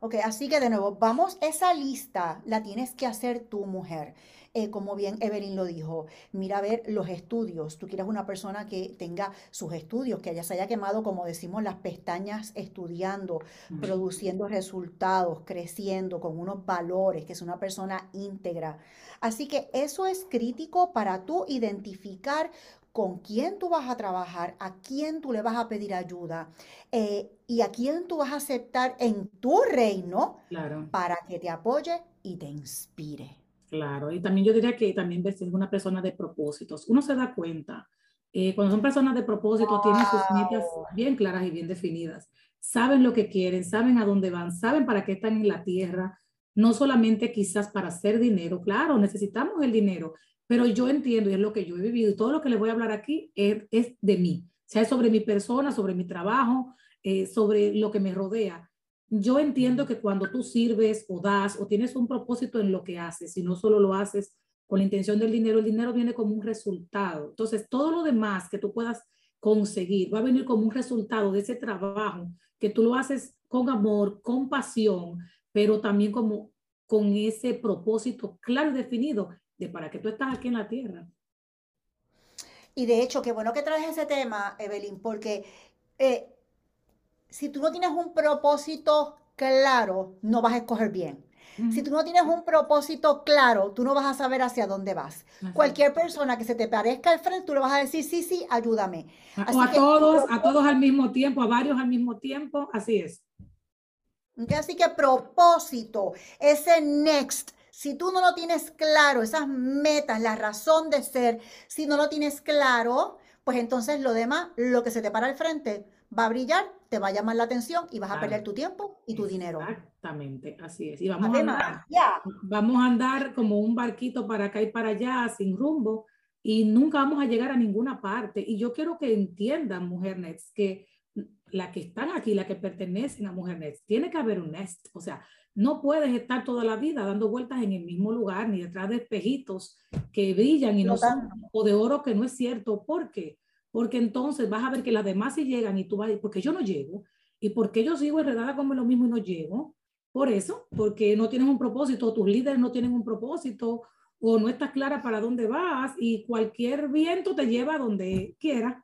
Ok, 0.00 0.16
así 0.22 0.48
que 0.48 0.60
de 0.60 0.68
nuevo, 0.68 0.96
vamos, 0.96 1.38
esa 1.40 1.72
lista 1.72 2.42
la 2.44 2.62
tienes 2.62 2.94
que 2.94 3.06
hacer 3.06 3.48
tu 3.48 3.64
mujer. 3.64 4.14
Eh, 4.58 4.70
como 4.70 4.96
bien 4.96 5.18
Evelyn 5.20 5.54
lo 5.54 5.66
dijo, 5.66 6.06
mira 6.32 6.56
a 6.56 6.60
ver 6.62 6.82
los 6.86 7.10
estudios. 7.10 7.76
Tú 7.76 7.88
quieres 7.88 8.06
una 8.06 8.24
persona 8.24 8.64
que 8.64 8.88
tenga 8.98 9.30
sus 9.50 9.74
estudios, 9.74 10.20
que 10.20 10.30
haya, 10.30 10.42
se 10.42 10.54
haya 10.54 10.66
quemado, 10.66 11.02
como 11.02 11.26
decimos, 11.26 11.62
las 11.62 11.74
pestañas 11.74 12.52
estudiando, 12.54 13.42
produciendo 13.82 14.48
resultados, 14.48 15.42
creciendo 15.44 16.20
con 16.20 16.38
unos 16.38 16.64
valores, 16.64 17.26
que 17.26 17.34
es 17.34 17.42
una 17.42 17.58
persona 17.58 18.08
íntegra. 18.14 18.78
Así 19.20 19.46
que 19.46 19.68
eso 19.74 20.06
es 20.06 20.26
crítico 20.30 20.90
para 20.90 21.26
tú 21.26 21.44
identificar 21.48 22.50
con 22.92 23.18
quién 23.18 23.58
tú 23.58 23.68
vas 23.68 23.90
a 23.90 23.96
trabajar, 23.98 24.56
a 24.58 24.76
quién 24.76 25.20
tú 25.20 25.34
le 25.34 25.42
vas 25.42 25.56
a 25.58 25.68
pedir 25.68 25.92
ayuda 25.92 26.48
eh, 26.92 27.30
y 27.46 27.60
a 27.60 27.70
quién 27.70 28.08
tú 28.08 28.16
vas 28.16 28.32
a 28.32 28.36
aceptar 28.36 28.96
en 29.00 29.28
tu 29.28 29.60
reino 29.70 30.38
para 30.90 31.18
que 31.28 31.38
te 31.38 31.50
apoye 31.50 32.02
y 32.22 32.36
te 32.36 32.46
inspire. 32.46 33.45
Claro, 33.68 34.12
y 34.12 34.20
también 34.20 34.46
yo 34.46 34.52
diría 34.52 34.76
que 34.76 34.92
también 34.92 35.22
ves 35.22 35.40
una 35.42 35.68
persona 35.68 36.00
de 36.00 36.12
propósitos. 36.12 36.88
Uno 36.88 37.02
se 37.02 37.14
da 37.14 37.34
cuenta, 37.34 37.88
eh, 38.32 38.54
cuando 38.54 38.72
son 38.72 38.82
personas 38.82 39.14
de 39.14 39.22
propósito, 39.22 39.80
tienen 39.82 40.04
sus 40.06 40.20
metas 40.34 40.64
bien 40.94 41.16
claras 41.16 41.44
y 41.44 41.50
bien 41.50 41.66
definidas. 41.66 42.30
Saben 42.60 43.02
lo 43.02 43.12
que 43.12 43.28
quieren, 43.28 43.64
saben 43.64 43.98
a 43.98 44.04
dónde 44.04 44.30
van, 44.30 44.52
saben 44.52 44.86
para 44.86 45.04
qué 45.04 45.12
están 45.12 45.36
en 45.36 45.48
la 45.48 45.64
tierra, 45.64 46.20
no 46.54 46.72
solamente 46.72 47.32
quizás 47.32 47.68
para 47.68 47.88
hacer 47.88 48.18
dinero. 48.18 48.60
Claro, 48.62 48.98
necesitamos 48.98 49.62
el 49.62 49.72
dinero, 49.72 50.14
pero 50.46 50.66
yo 50.66 50.88
entiendo 50.88 51.30
y 51.30 51.34
es 51.34 51.40
lo 51.40 51.52
que 51.52 51.64
yo 51.64 51.76
he 51.76 51.80
vivido 51.80 52.10
y 52.10 52.16
todo 52.16 52.32
lo 52.32 52.40
que 52.40 52.50
les 52.50 52.58
voy 52.58 52.68
a 52.68 52.72
hablar 52.72 52.92
aquí 52.92 53.32
es, 53.34 53.64
es 53.70 53.94
de 54.00 54.16
mí, 54.16 54.44
o 54.46 54.64
sea, 54.66 54.82
es 54.82 54.88
sobre 54.88 55.10
mi 55.10 55.20
persona, 55.20 55.72
sobre 55.72 55.94
mi 55.94 56.06
trabajo, 56.06 56.74
eh, 57.02 57.26
sobre 57.26 57.74
lo 57.74 57.90
que 57.90 58.00
me 58.00 58.14
rodea 58.14 58.65
yo 59.08 59.38
entiendo 59.38 59.86
que 59.86 60.00
cuando 60.00 60.30
tú 60.30 60.42
sirves 60.42 61.04
o 61.08 61.20
das 61.20 61.60
o 61.60 61.66
tienes 61.66 61.94
un 61.94 62.08
propósito 62.08 62.60
en 62.60 62.72
lo 62.72 62.82
que 62.82 62.98
haces 62.98 63.36
y 63.36 63.42
no 63.42 63.54
solo 63.54 63.78
lo 63.78 63.94
haces 63.94 64.36
con 64.66 64.80
la 64.80 64.84
intención 64.84 65.18
del 65.18 65.30
dinero, 65.30 65.60
el 65.60 65.64
dinero 65.64 65.92
viene 65.92 66.12
como 66.12 66.34
un 66.34 66.42
resultado. 66.42 67.30
Entonces, 67.30 67.68
todo 67.68 67.92
lo 67.92 68.02
demás 68.02 68.48
que 68.48 68.58
tú 68.58 68.72
puedas 68.72 69.02
conseguir 69.38 70.12
va 70.12 70.18
a 70.18 70.22
venir 70.22 70.44
como 70.44 70.64
un 70.64 70.72
resultado 70.72 71.30
de 71.30 71.40
ese 71.40 71.54
trabajo 71.54 72.28
que 72.58 72.70
tú 72.70 72.82
lo 72.82 72.94
haces 72.94 73.36
con 73.48 73.70
amor, 73.70 74.20
con 74.22 74.48
pasión, 74.48 75.20
pero 75.52 75.80
también 75.80 76.10
como 76.10 76.50
con 76.86 77.14
ese 77.14 77.54
propósito 77.54 78.38
claro 78.40 78.70
y 78.70 78.74
definido 78.74 79.30
de 79.56 79.68
para 79.68 79.90
qué 79.90 79.98
tú 79.98 80.08
estás 80.08 80.36
aquí 80.36 80.48
en 80.48 80.54
la 80.54 80.68
tierra. 80.68 81.08
Y 82.74 82.86
de 82.86 83.02
hecho, 83.02 83.22
qué 83.22 83.32
bueno 83.32 83.52
que 83.52 83.62
traes 83.62 83.88
ese 83.88 84.04
tema, 84.04 84.56
Evelyn, 84.58 85.00
porque 85.00 85.44
eh, 85.98 86.35
si 87.36 87.50
tú 87.50 87.60
no 87.60 87.70
tienes 87.70 87.90
un 87.90 88.14
propósito 88.14 89.18
claro, 89.36 90.16
no 90.22 90.40
vas 90.40 90.54
a 90.54 90.56
escoger 90.56 90.88
bien. 90.88 91.22
Si 91.70 91.82
tú 91.82 91.90
no 91.90 92.02
tienes 92.02 92.22
un 92.22 92.44
propósito 92.44 93.24
claro, 93.24 93.72
tú 93.72 93.84
no 93.84 93.92
vas 93.94 94.06
a 94.06 94.14
saber 94.14 94.40
hacia 94.40 94.66
dónde 94.66 94.94
vas. 94.94 95.26
Cualquier 95.52 95.92
persona 95.92 96.38
que 96.38 96.44
se 96.44 96.54
te 96.54 96.66
parezca 96.66 97.10
al 97.10 97.18
frente, 97.18 97.46
tú 97.46 97.52
le 97.52 97.60
vas 97.60 97.72
a 97.72 97.78
decir, 97.78 98.04
sí, 98.04 98.22
sí, 98.22 98.46
ayúdame. 98.48 99.06
o 99.52 99.60
a 99.60 99.70
todos, 99.70 100.24
a 100.30 100.40
todos 100.40 100.64
al 100.64 100.78
mismo 100.78 101.12
tiempo, 101.12 101.42
a 101.42 101.46
varios 101.46 101.78
al 101.78 101.88
mismo 101.88 102.16
tiempo, 102.16 102.70
así 102.72 103.00
es. 103.00 103.22
Así 104.56 104.74
que 104.74 104.88
propósito, 104.88 106.14
ese 106.40 106.80
next, 106.80 107.50
si 107.70 107.96
tú 107.96 108.12
no 108.12 108.22
lo 108.22 108.34
tienes 108.34 108.70
claro, 108.70 109.22
esas 109.22 109.46
metas, 109.46 110.22
la 110.22 110.36
razón 110.36 110.88
de 110.88 111.02
ser, 111.02 111.40
si 111.68 111.86
no 111.86 111.98
lo 111.98 112.08
tienes 112.08 112.40
claro, 112.40 113.18
pues 113.44 113.58
entonces 113.58 114.00
lo 114.00 114.14
demás, 114.14 114.48
lo 114.56 114.82
que 114.82 114.90
se 114.90 115.02
te 115.02 115.10
para 115.10 115.26
al 115.26 115.36
frente, 115.36 115.86
va 116.16 116.26
a 116.26 116.28
brillar, 116.28 116.64
te 116.88 116.98
va 116.98 117.08
a 117.08 117.12
llamar 117.12 117.36
la 117.36 117.44
atención 117.44 117.86
y 117.90 117.98
vas 117.98 118.10
a 118.10 118.20
perder 118.20 118.42
tu 118.42 118.54
tiempo 118.54 119.02
y 119.06 119.14
tu 119.14 119.26
dinero. 119.26 119.60
Exactamente, 119.60 120.56
así 120.62 120.90
es. 120.90 121.00
Y 121.00 121.08
vamos, 121.08 121.34
a 121.34 121.40
andar, 121.40 121.84
vamos 122.42 122.76
a 122.76 122.86
andar 122.86 123.34
como 123.34 123.60
un 123.60 123.74
barquito 123.74 124.26
para 124.26 124.46
acá 124.46 124.62
y 124.62 124.70
para 124.70 124.90
allá, 124.90 125.28
sin 125.36 125.56
rumbo, 125.56 126.06
y 126.42 126.64
nunca 126.64 126.98
vamos 126.98 127.22
a 127.22 127.26
llegar 127.26 127.50
a 127.50 127.56
ninguna 127.56 128.00
parte. 128.00 128.44
Y 128.46 128.56
yo 128.56 128.72
quiero 128.72 128.98
que 128.98 129.12
entiendan, 129.12 129.88
Mujer 129.88 130.18
Nets, 130.18 130.52
que 130.54 130.86
la 131.50 131.72
que 131.72 131.80
están 131.80 132.10
aquí, 132.10 132.34
la 132.34 132.46
que 132.46 132.54
pertenecen 132.54 133.26
a 133.26 133.32
Mujer 133.32 133.58
Nets, 133.58 133.84
tiene 133.84 134.10
que 134.10 134.18
haber 134.18 134.40
un 134.40 134.52
nest. 134.52 134.88
O 134.92 135.00
sea, 135.00 135.24
no 135.54 135.80
puedes 135.80 136.14
estar 136.14 136.44
toda 136.44 136.64
la 136.64 136.76
vida 136.76 137.04
dando 137.04 137.28
vueltas 137.28 137.62
en 137.62 137.72
el 137.72 137.84
mismo 137.84 138.12
lugar, 138.12 138.48
ni 138.48 138.60
detrás 138.60 138.88
de 138.88 138.96
espejitos 138.96 139.78
que 140.12 140.34
brillan 140.34 140.78
y 140.78 140.84
no 140.84 140.96
son 140.96 141.30
o 141.52 141.64
de 141.64 141.74
oro 141.74 142.02
que 142.02 142.14
no 142.14 142.24
es 142.24 142.36
cierto. 142.36 142.84
¿Por 142.84 143.10
qué? 143.10 143.38
Porque 143.76 143.98
entonces 143.98 144.48
vas 144.48 144.64
a 144.64 144.70
ver 144.70 144.82
que 144.82 144.90
las 144.90 145.04
demás 145.04 145.34
sí 145.34 145.44
llegan 145.44 145.76
y 145.76 145.84
tú 145.84 145.98
vas 145.98 146.06
a 146.06 146.08
decir, 146.08 146.22
¿por 146.22 146.30
qué 146.30 146.40
yo 146.40 146.50
no 146.50 146.60
llego? 146.60 147.04
¿Y 147.38 147.50
por 147.50 147.70
qué 147.72 147.84
yo 147.84 147.94
sigo 147.94 148.18
enredada 148.18 148.56
como 148.56 148.72
lo 148.72 148.86
mismo 148.86 149.04
y 149.04 149.08
no 149.10 149.18
llego? 149.18 149.76
Por 150.12 150.30
eso, 150.30 150.66
porque 150.74 151.14
no 151.14 151.28
tienes 151.28 151.46
un 151.46 151.58
propósito, 151.58 152.14
tus 152.14 152.26
líderes 152.26 152.58
no 152.58 152.72
tienen 152.72 152.94
un 152.94 153.04
propósito, 153.04 153.82
o 154.18 154.38
no 154.38 154.48
estás 154.48 154.70
clara 154.70 155.02
para 155.02 155.20
dónde 155.20 155.46
vas 155.46 155.92
y 155.98 156.24
cualquier 156.24 156.88
viento 156.88 157.34
te 157.34 157.44
lleva 157.48 157.74
a 157.74 157.78
donde 157.78 158.34
quiera, 158.40 158.82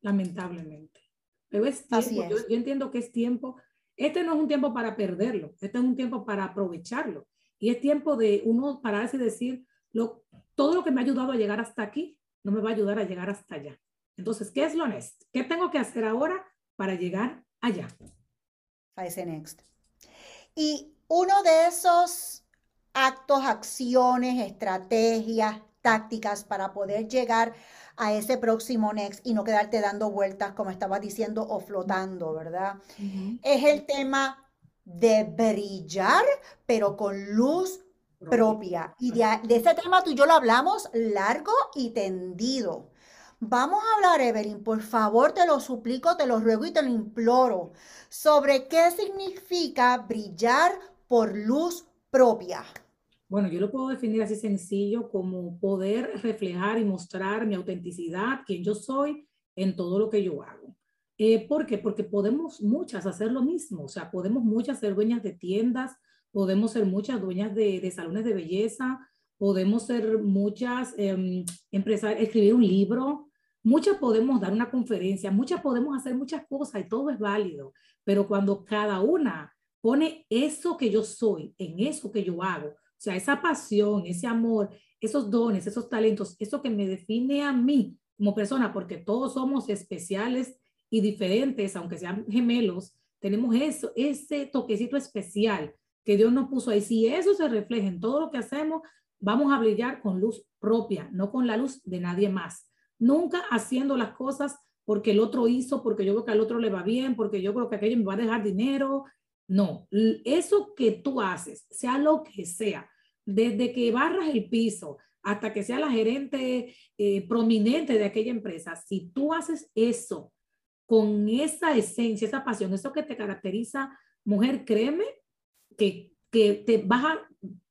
lamentablemente. 0.00 1.02
Pero 1.50 1.66
es 1.66 1.86
tiempo, 1.86 2.30
Yo, 2.30 2.36
yo, 2.48 2.56
entiendo 2.56 2.90
que 2.90 3.00
es 3.00 3.12
tiempo, 3.12 3.56
este 3.98 4.24
no 4.24 4.32
es 4.32 4.40
un 4.40 4.48
tiempo 4.48 4.72
para 4.72 4.96
perderlo, 4.96 5.52
este 5.60 5.76
es 5.76 5.84
un 5.84 5.94
tiempo 5.94 6.24
para 6.24 6.44
aprovecharlo. 6.44 7.28
Y 7.58 7.68
es 7.68 7.82
tiempo 7.82 8.16
de 8.16 8.40
uno 8.46 8.80
pararse 8.80 9.18
y 9.18 9.20
decir, 9.20 9.66
lo, 9.92 10.24
todo 10.54 10.74
lo 10.74 10.82
que 10.82 10.90
me 10.90 11.02
ha 11.02 11.04
ayudado 11.04 11.32
a 11.32 11.36
llegar 11.36 11.60
hasta 11.60 11.82
aquí, 11.82 12.16
no 12.42 12.50
me 12.50 12.62
va 12.62 12.70
a 12.70 12.72
ayudar 12.72 12.98
a 12.98 13.04
llegar 13.04 13.28
hasta 13.28 13.56
allá. 13.56 13.78
Entonces, 14.16 14.50
¿qué 14.50 14.64
es 14.64 14.74
lo 14.74 14.86
next? 14.86 15.22
¿Qué 15.32 15.44
tengo 15.44 15.70
que 15.70 15.78
hacer 15.78 16.04
ahora 16.04 16.44
para 16.76 16.94
llegar 16.94 17.44
allá? 17.60 17.88
A 18.96 19.06
ese 19.06 19.24
next. 19.24 19.62
Y 20.54 20.94
uno 21.08 21.42
de 21.42 21.66
esos 21.68 22.44
actos, 22.92 23.44
acciones, 23.44 24.46
estrategias, 24.46 25.60
tácticas 25.80 26.44
para 26.44 26.72
poder 26.72 27.08
llegar 27.08 27.54
a 27.96 28.12
ese 28.12 28.38
próximo 28.38 28.92
next 28.92 29.20
y 29.26 29.34
no 29.34 29.44
quedarte 29.44 29.80
dando 29.80 30.10
vueltas, 30.10 30.52
como 30.52 30.70
estaba 30.70 30.98
diciendo, 31.00 31.46
o 31.46 31.60
flotando, 31.60 32.32
¿verdad? 32.32 32.76
Es 33.42 33.64
el 33.64 33.84
tema 33.84 34.48
de 34.84 35.24
brillar, 35.24 36.24
pero 36.66 36.96
con 36.96 37.34
luz 37.34 37.84
propia. 38.18 38.94
Y 38.98 39.10
de, 39.10 39.40
de, 39.44 39.56
ese 39.56 39.74
tema 39.74 40.02
tú 40.02 40.10
y 40.10 40.14
yo 40.14 40.26
lo 40.26 40.32
hablamos 40.32 40.88
largo 40.92 41.52
y 41.74 41.90
tendido. 41.90 42.91
Vamos 43.44 43.82
a 43.82 43.96
hablar, 43.96 44.20
Evelyn, 44.20 44.62
por 44.62 44.80
favor, 44.82 45.32
te 45.32 45.44
lo 45.44 45.58
suplico, 45.58 46.16
te 46.16 46.28
lo 46.28 46.38
ruego 46.38 46.64
y 46.64 46.70
te 46.70 46.80
lo 46.80 46.88
imploro, 46.88 47.72
sobre 48.08 48.68
qué 48.68 48.88
significa 48.92 49.98
brillar 49.98 50.70
por 51.08 51.36
luz 51.36 51.84
propia. 52.08 52.62
Bueno, 53.28 53.48
yo 53.48 53.58
lo 53.58 53.72
puedo 53.72 53.88
definir 53.88 54.22
así 54.22 54.36
sencillo 54.36 55.10
como 55.10 55.58
poder 55.58 56.20
reflejar 56.22 56.78
y 56.78 56.84
mostrar 56.84 57.44
mi 57.44 57.56
autenticidad, 57.56 58.42
quién 58.46 58.62
yo 58.62 58.76
soy 58.76 59.26
en 59.56 59.74
todo 59.74 59.98
lo 59.98 60.08
que 60.08 60.22
yo 60.22 60.40
hago. 60.44 60.76
Eh, 61.18 61.44
¿Por 61.48 61.66
qué? 61.66 61.78
Porque 61.78 62.04
podemos 62.04 62.62
muchas 62.62 63.06
hacer 63.06 63.32
lo 63.32 63.42
mismo, 63.42 63.86
o 63.86 63.88
sea, 63.88 64.08
podemos 64.12 64.44
muchas 64.44 64.78
ser 64.78 64.94
dueñas 64.94 65.20
de 65.24 65.32
tiendas, 65.32 65.96
podemos 66.30 66.70
ser 66.70 66.86
muchas 66.86 67.20
dueñas 67.20 67.52
de, 67.56 67.90
salones 67.90 68.24
de 68.24 68.34
belleza, 68.34 69.00
podemos 69.36 69.84
ser 69.84 70.18
muchas 70.18 70.94
eh, 70.96 71.44
empresas, 71.72 72.14
escribir 72.20 72.54
un 72.54 72.64
libro, 72.64 73.30
Muchas 73.64 73.98
podemos 73.98 74.40
dar 74.40 74.52
una 74.52 74.70
conferencia, 74.70 75.30
muchas 75.30 75.60
podemos 75.60 75.96
hacer 75.96 76.16
muchas 76.16 76.44
cosas 76.48 76.80
y 76.80 76.88
todo 76.88 77.10
es 77.10 77.18
válido, 77.20 77.72
pero 78.02 78.26
cuando 78.26 78.64
cada 78.64 79.00
una 79.00 79.54
pone 79.80 80.26
eso 80.28 80.76
que 80.76 80.90
yo 80.90 81.04
soy 81.04 81.54
en 81.58 81.78
eso 81.78 82.10
que 82.10 82.24
yo 82.24 82.42
hago, 82.42 82.70
o 82.70 82.98
sea, 82.98 83.14
esa 83.14 83.40
pasión, 83.40 84.02
ese 84.04 84.26
amor, 84.26 84.70
esos 85.00 85.30
dones, 85.30 85.66
esos 85.68 85.88
talentos, 85.88 86.34
eso 86.40 86.60
que 86.60 86.70
me 86.70 86.88
define 86.88 87.44
a 87.44 87.52
mí 87.52 87.96
como 88.16 88.34
persona, 88.34 88.72
porque 88.72 88.96
todos 88.96 89.34
somos 89.34 89.68
especiales 89.68 90.56
y 90.90 91.00
diferentes, 91.00 91.76
aunque 91.76 91.98
sean 91.98 92.26
gemelos, 92.28 92.96
tenemos 93.20 93.54
eso, 93.54 93.92
ese 93.94 94.46
toquecito 94.46 94.96
especial 94.96 95.72
que 96.04 96.16
Dios 96.16 96.32
nos 96.32 96.48
puso 96.48 96.72
ahí. 96.72 96.80
Si 96.80 97.06
eso 97.06 97.32
se 97.34 97.48
refleja 97.48 97.86
en 97.86 98.00
todo 98.00 98.20
lo 98.20 98.30
que 98.30 98.38
hacemos, 98.38 98.82
vamos 99.20 99.52
a 99.52 99.60
brillar 99.60 100.02
con 100.02 100.20
luz 100.20 100.44
propia, 100.58 101.08
no 101.12 101.30
con 101.30 101.46
la 101.46 101.56
luz 101.56 101.80
de 101.84 102.00
nadie 102.00 102.28
más 102.28 102.71
nunca 103.02 103.40
haciendo 103.50 103.96
las 103.96 104.12
cosas 104.12 104.56
porque 104.84 105.10
el 105.10 105.20
otro 105.20 105.48
hizo, 105.48 105.82
porque 105.82 106.04
yo 106.04 106.12
creo 106.12 106.24
que 106.24 106.32
al 106.32 106.40
otro 106.40 106.58
le 106.58 106.70
va 106.70 106.82
bien, 106.82 107.16
porque 107.16 107.42
yo 107.42 107.52
creo 107.52 107.68
que 107.68 107.76
aquello 107.76 107.96
me 107.96 108.04
va 108.04 108.14
a 108.14 108.18
dejar 108.18 108.42
dinero. 108.44 109.04
No, 109.48 109.88
eso 109.90 110.72
que 110.74 110.92
tú 110.92 111.20
haces, 111.20 111.66
sea 111.70 111.98
lo 111.98 112.22
que 112.22 112.46
sea, 112.46 112.88
desde 113.26 113.72
que 113.72 113.90
barras 113.90 114.28
el 114.28 114.48
piso 114.48 114.98
hasta 115.22 115.52
que 115.52 115.62
sea 115.62 115.78
la 115.78 115.90
gerente 115.90 116.74
eh, 116.96 117.28
prominente 117.28 117.94
de 117.98 118.04
aquella 118.04 118.30
empresa, 118.30 118.76
si 118.76 119.10
tú 119.12 119.34
haces 119.34 119.70
eso 119.74 120.32
con 120.86 121.28
esa 121.28 121.76
esencia, 121.76 122.26
esa 122.26 122.44
pasión, 122.44 122.72
eso 122.72 122.92
que 122.92 123.02
te 123.02 123.16
caracteriza, 123.16 123.96
mujer, 124.24 124.64
créeme 124.64 125.04
que, 125.76 126.12
que 126.30 126.54
te, 126.54 126.78
vas 126.78 127.18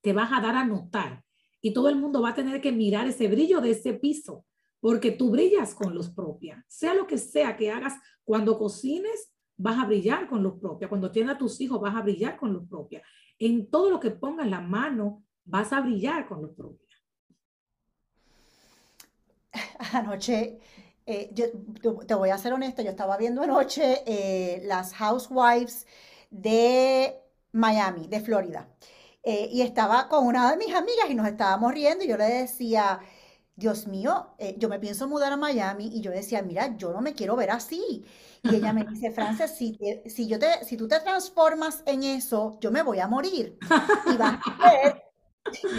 te 0.01 0.13
vas 0.13 0.31
a 0.33 0.41
dar 0.41 0.55
a 0.55 0.65
notar 0.65 1.23
y 1.61 1.73
todo 1.73 1.89
el 1.89 1.95
mundo 1.95 2.21
va 2.21 2.29
a 2.29 2.35
tener 2.35 2.61
que 2.61 2.71
mirar 2.71 3.07
ese 3.07 3.27
brillo 3.27 3.61
de 3.61 3.71
ese 3.71 3.93
piso 3.93 4.45
porque 4.81 5.11
tú 5.11 5.29
brillas 5.29 5.73
con 5.73 5.93
luz 5.93 6.09
propia. 6.09 6.65
Sea 6.67 6.93
lo 6.93 7.07
que 7.07 7.17
sea 7.17 7.55
que 7.55 7.71
hagas, 7.71 7.93
cuando 8.25 8.57
cocines, 8.57 9.31
vas 9.55 9.77
a 9.77 9.85
brillar 9.85 10.27
con 10.27 10.43
luz 10.43 10.59
propia. 10.59 10.89
Cuando 10.89 11.11
tienes 11.11 11.35
a 11.35 11.37
tus 11.37 11.61
hijos, 11.61 11.79
vas 11.79 11.95
a 11.95 12.01
brillar 12.01 12.35
con 12.35 12.51
luz 12.51 12.67
propia. 12.67 13.01
En 13.37 13.69
todo 13.69 13.91
lo 13.91 13.99
que 13.99 14.11
pongas 14.11 14.47
la 14.47 14.59
mano, 14.59 15.23
vas 15.45 15.71
a 15.71 15.81
brillar 15.81 16.27
con 16.27 16.41
luz 16.41 16.55
propia. 16.55 16.87
Anoche, 19.93 20.59
eh, 21.05 21.29
yo, 21.31 21.45
te 22.07 22.15
voy 22.15 22.31
a 22.31 22.37
ser 22.37 22.53
honesta, 22.53 22.81
yo 22.81 22.89
estaba 22.89 23.17
viendo 23.17 23.41
anoche 23.41 24.03
eh, 24.05 24.61
las 24.63 24.93
housewives 24.93 25.85
de 26.29 27.19
Miami, 27.51 28.07
de 28.07 28.19
Florida. 28.21 28.67
Eh, 29.23 29.49
y 29.51 29.61
estaba 29.61 30.07
con 30.09 30.25
una 30.25 30.49
de 30.49 30.57
mis 30.57 30.73
amigas 30.73 31.09
y 31.09 31.15
nos 31.15 31.27
estábamos 31.27 31.73
riendo 31.73 32.03
y 32.03 32.07
yo 32.07 32.17
le 32.17 32.25
decía, 32.25 32.99
Dios 33.61 33.87
mío, 33.87 34.33
eh, 34.39 34.55
yo 34.57 34.67
me 34.69 34.79
pienso 34.79 35.07
mudar 35.07 35.31
a 35.31 35.37
Miami 35.37 35.87
y 35.93 36.01
yo 36.01 36.11
decía, 36.11 36.41
mira, 36.41 36.75
yo 36.77 36.91
no 36.91 36.99
me 37.01 37.13
quiero 37.13 37.35
ver 37.35 37.51
así. 37.51 38.03
Y 38.43 38.55
ella 38.55 38.73
me 38.73 38.83
dice, 38.83 39.11
Frances, 39.15 39.51
si, 39.55 39.77
si, 40.07 40.27
yo 40.27 40.39
te, 40.39 40.65
si 40.65 40.77
tú 40.77 40.87
te 40.87 40.99
transformas 40.99 41.83
en 41.85 42.03
eso, 42.03 42.57
yo 42.59 42.71
me 42.71 42.81
voy 42.81 42.99
a 42.99 43.07
morir. 43.07 43.57
Y 44.11 44.17
vas 44.17 44.39
a 44.45 44.95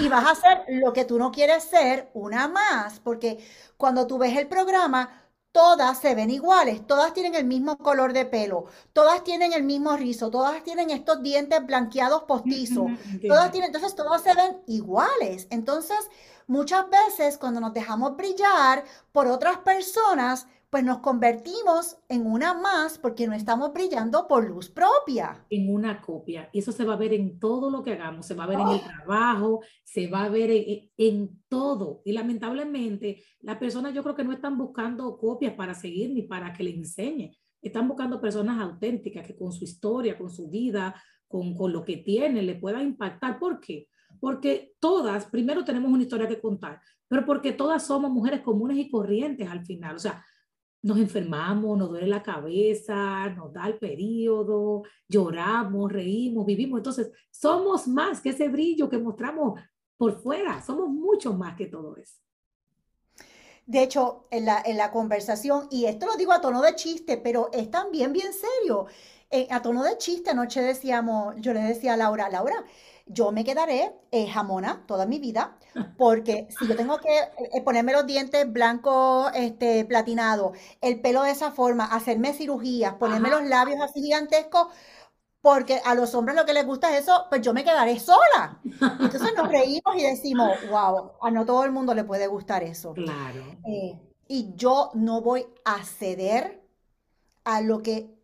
y 0.00 0.08
vas 0.08 0.24
a 0.24 0.30
hacer 0.32 0.64
lo 0.68 0.92
que 0.92 1.04
tú 1.04 1.18
no 1.18 1.30
quieres 1.30 1.64
ser, 1.64 2.10
una 2.14 2.48
más, 2.48 3.00
porque 3.00 3.38
cuando 3.76 4.06
tú 4.06 4.18
ves 4.18 4.36
el 4.36 4.48
programa, 4.48 5.21
todas 5.52 5.98
se 5.98 6.14
ven 6.14 6.30
iguales, 6.30 6.86
todas 6.86 7.12
tienen 7.12 7.34
el 7.34 7.44
mismo 7.44 7.76
color 7.76 8.14
de 8.14 8.24
pelo, 8.24 8.64
todas 8.94 9.22
tienen 9.22 9.52
el 9.52 9.62
mismo 9.62 9.96
rizo, 9.96 10.30
todas 10.30 10.64
tienen 10.64 10.90
estos 10.90 11.22
dientes 11.22 11.64
blanqueados 11.64 12.24
postizos, 12.24 12.90
todas 13.28 13.52
tienen, 13.52 13.68
entonces 13.68 13.94
todas 13.94 14.22
se 14.22 14.34
ven 14.34 14.62
iguales. 14.66 15.46
Entonces, 15.50 15.98
muchas 16.46 16.86
veces 16.88 17.36
cuando 17.36 17.60
nos 17.60 17.74
dejamos 17.74 18.16
brillar 18.16 18.84
por 19.12 19.26
otras 19.26 19.58
personas, 19.58 20.46
pues 20.72 20.84
nos 20.84 21.00
convertimos 21.00 21.98
en 22.08 22.24
una 22.24 22.54
más 22.54 22.96
porque 22.96 23.26
no 23.26 23.34
estamos 23.34 23.74
brillando 23.74 24.26
por 24.26 24.48
luz 24.48 24.70
propia. 24.70 25.44
En 25.50 25.68
una 25.68 26.00
copia. 26.00 26.48
Y 26.50 26.60
eso 26.60 26.72
se 26.72 26.86
va 26.86 26.94
a 26.94 26.96
ver 26.96 27.12
en 27.12 27.38
todo 27.38 27.70
lo 27.70 27.82
que 27.82 27.92
hagamos, 27.92 28.24
se 28.24 28.32
va 28.32 28.44
a 28.44 28.46
ver 28.46 28.58
en 28.58 28.68
el 28.68 28.80
oh. 28.80 28.82
trabajo, 28.82 29.60
se 29.84 30.06
va 30.06 30.24
a 30.24 30.30
ver 30.30 30.50
en, 30.96 31.42
todo. 31.50 32.00
Y 32.06 32.12
lamentablemente 32.12 33.22
las 33.42 33.58
personas 33.58 33.92
yo 33.92 34.02
creo 34.02 34.14
que 34.14 34.24
no 34.24 34.32
están 34.32 34.56
buscando 34.56 35.18
copias 35.18 35.52
para 35.52 35.74
seguir 35.74 36.10
ni 36.14 36.22
para 36.22 36.54
que 36.54 36.62
le 36.62 36.70
enseñe. 36.70 37.36
Están 37.60 37.86
buscando 37.86 38.18
personas 38.18 38.58
auténticas 38.58 39.26
que 39.26 39.36
con 39.36 39.52
su 39.52 39.64
historia, 39.64 40.16
con 40.16 40.30
su 40.30 40.48
vida, 40.48 40.94
con, 41.28 41.54
con 41.54 41.70
lo 41.70 41.84
que 41.84 41.98
tiene, 41.98 42.40
le 42.40 42.54
pueda 42.54 42.82
impactar. 42.82 43.38
¿Por 43.38 43.60
qué? 43.60 43.88
Porque 44.18 44.72
todas, 44.80 45.26
primero 45.26 45.66
tenemos 45.66 45.92
una 45.92 46.04
historia 46.04 46.28
que 46.28 46.40
contar, 46.40 46.80
pero 47.08 47.26
porque 47.26 47.52
todas 47.52 47.86
somos 47.86 48.10
mujeres 48.10 48.40
comunes 48.40 48.78
y 48.78 48.90
corrientes 48.90 49.46
al 49.50 49.66
final. 49.66 49.96
O 49.96 49.98
sea, 49.98 50.24
nos 50.82 50.98
enfermamos, 50.98 51.78
nos 51.78 51.90
duele 51.90 52.08
la 52.08 52.22
cabeza, 52.22 53.28
nos 53.30 53.52
da 53.52 53.68
el 53.68 53.78
periodo, 53.78 54.82
lloramos, 55.08 55.92
reímos, 55.92 56.44
vivimos. 56.44 56.80
Entonces, 56.80 57.10
somos 57.30 57.86
más 57.86 58.20
que 58.20 58.30
ese 58.30 58.48
brillo 58.48 58.88
que 58.88 58.98
mostramos 58.98 59.60
por 59.96 60.20
fuera, 60.20 60.60
somos 60.60 60.88
mucho 60.88 61.32
más 61.32 61.56
que 61.56 61.66
todo 61.66 61.96
eso. 61.96 62.20
De 63.64 63.84
hecho, 63.84 64.26
en 64.30 64.44
la, 64.44 64.60
en 64.64 64.76
la 64.76 64.90
conversación, 64.90 65.68
y 65.70 65.84
esto 65.84 66.06
lo 66.06 66.16
digo 66.16 66.32
a 66.32 66.40
tono 66.40 66.60
de 66.60 66.74
chiste, 66.74 67.16
pero 67.16 67.48
es 67.52 67.70
también 67.70 68.12
bien 68.12 68.32
serio. 68.32 68.86
Eh, 69.30 69.46
a 69.50 69.62
tono 69.62 69.84
de 69.84 69.96
chiste, 69.98 70.30
anoche 70.30 70.60
decíamos, 70.60 71.36
yo 71.38 71.54
le 71.54 71.60
decía 71.60 71.94
a 71.94 71.96
Laura, 71.96 72.28
Laura, 72.28 72.64
yo 73.06 73.32
me 73.32 73.44
quedaré 73.44 73.92
eh, 74.10 74.28
jamona 74.28 74.84
toda 74.86 75.06
mi 75.06 75.18
vida, 75.18 75.56
porque 75.96 76.48
si 76.58 76.66
yo 76.66 76.76
tengo 76.76 76.98
que 76.98 77.18
eh, 77.52 77.62
ponerme 77.62 77.92
los 77.92 78.06
dientes 78.06 78.50
blancos, 78.50 79.30
este, 79.34 79.84
platinados, 79.84 80.56
el 80.80 81.00
pelo 81.00 81.22
de 81.22 81.30
esa 81.30 81.50
forma, 81.50 81.84
hacerme 81.84 82.32
cirugías, 82.32 82.94
ponerme 82.94 83.30
los 83.30 83.44
labios 83.44 83.80
así 83.80 84.00
gigantescos, 84.02 84.68
porque 85.40 85.80
a 85.84 85.94
los 85.94 86.14
hombres 86.14 86.36
lo 86.36 86.46
que 86.46 86.52
les 86.52 86.64
gusta 86.64 86.96
es 86.96 87.02
eso, 87.02 87.26
pues 87.28 87.42
yo 87.42 87.52
me 87.52 87.64
quedaré 87.64 87.98
sola. 87.98 88.60
Entonces 89.00 89.32
nos 89.36 89.48
reímos 89.48 89.96
y 89.96 90.02
decimos, 90.02 90.50
wow, 90.70 91.12
a 91.20 91.30
no 91.30 91.44
todo 91.44 91.64
el 91.64 91.72
mundo 91.72 91.94
le 91.94 92.04
puede 92.04 92.28
gustar 92.28 92.62
eso. 92.62 92.94
Claro. 92.94 93.44
Eh, 93.66 93.98
y 94.28 94.54
yo 94.54 94.90
no 94.94 95.20
voy 95.20 95.44
a 95.64 95.82
ceder 95.84 96.62
a 97.44 97.60
lo 97.60 97.82
que 97.82 98.14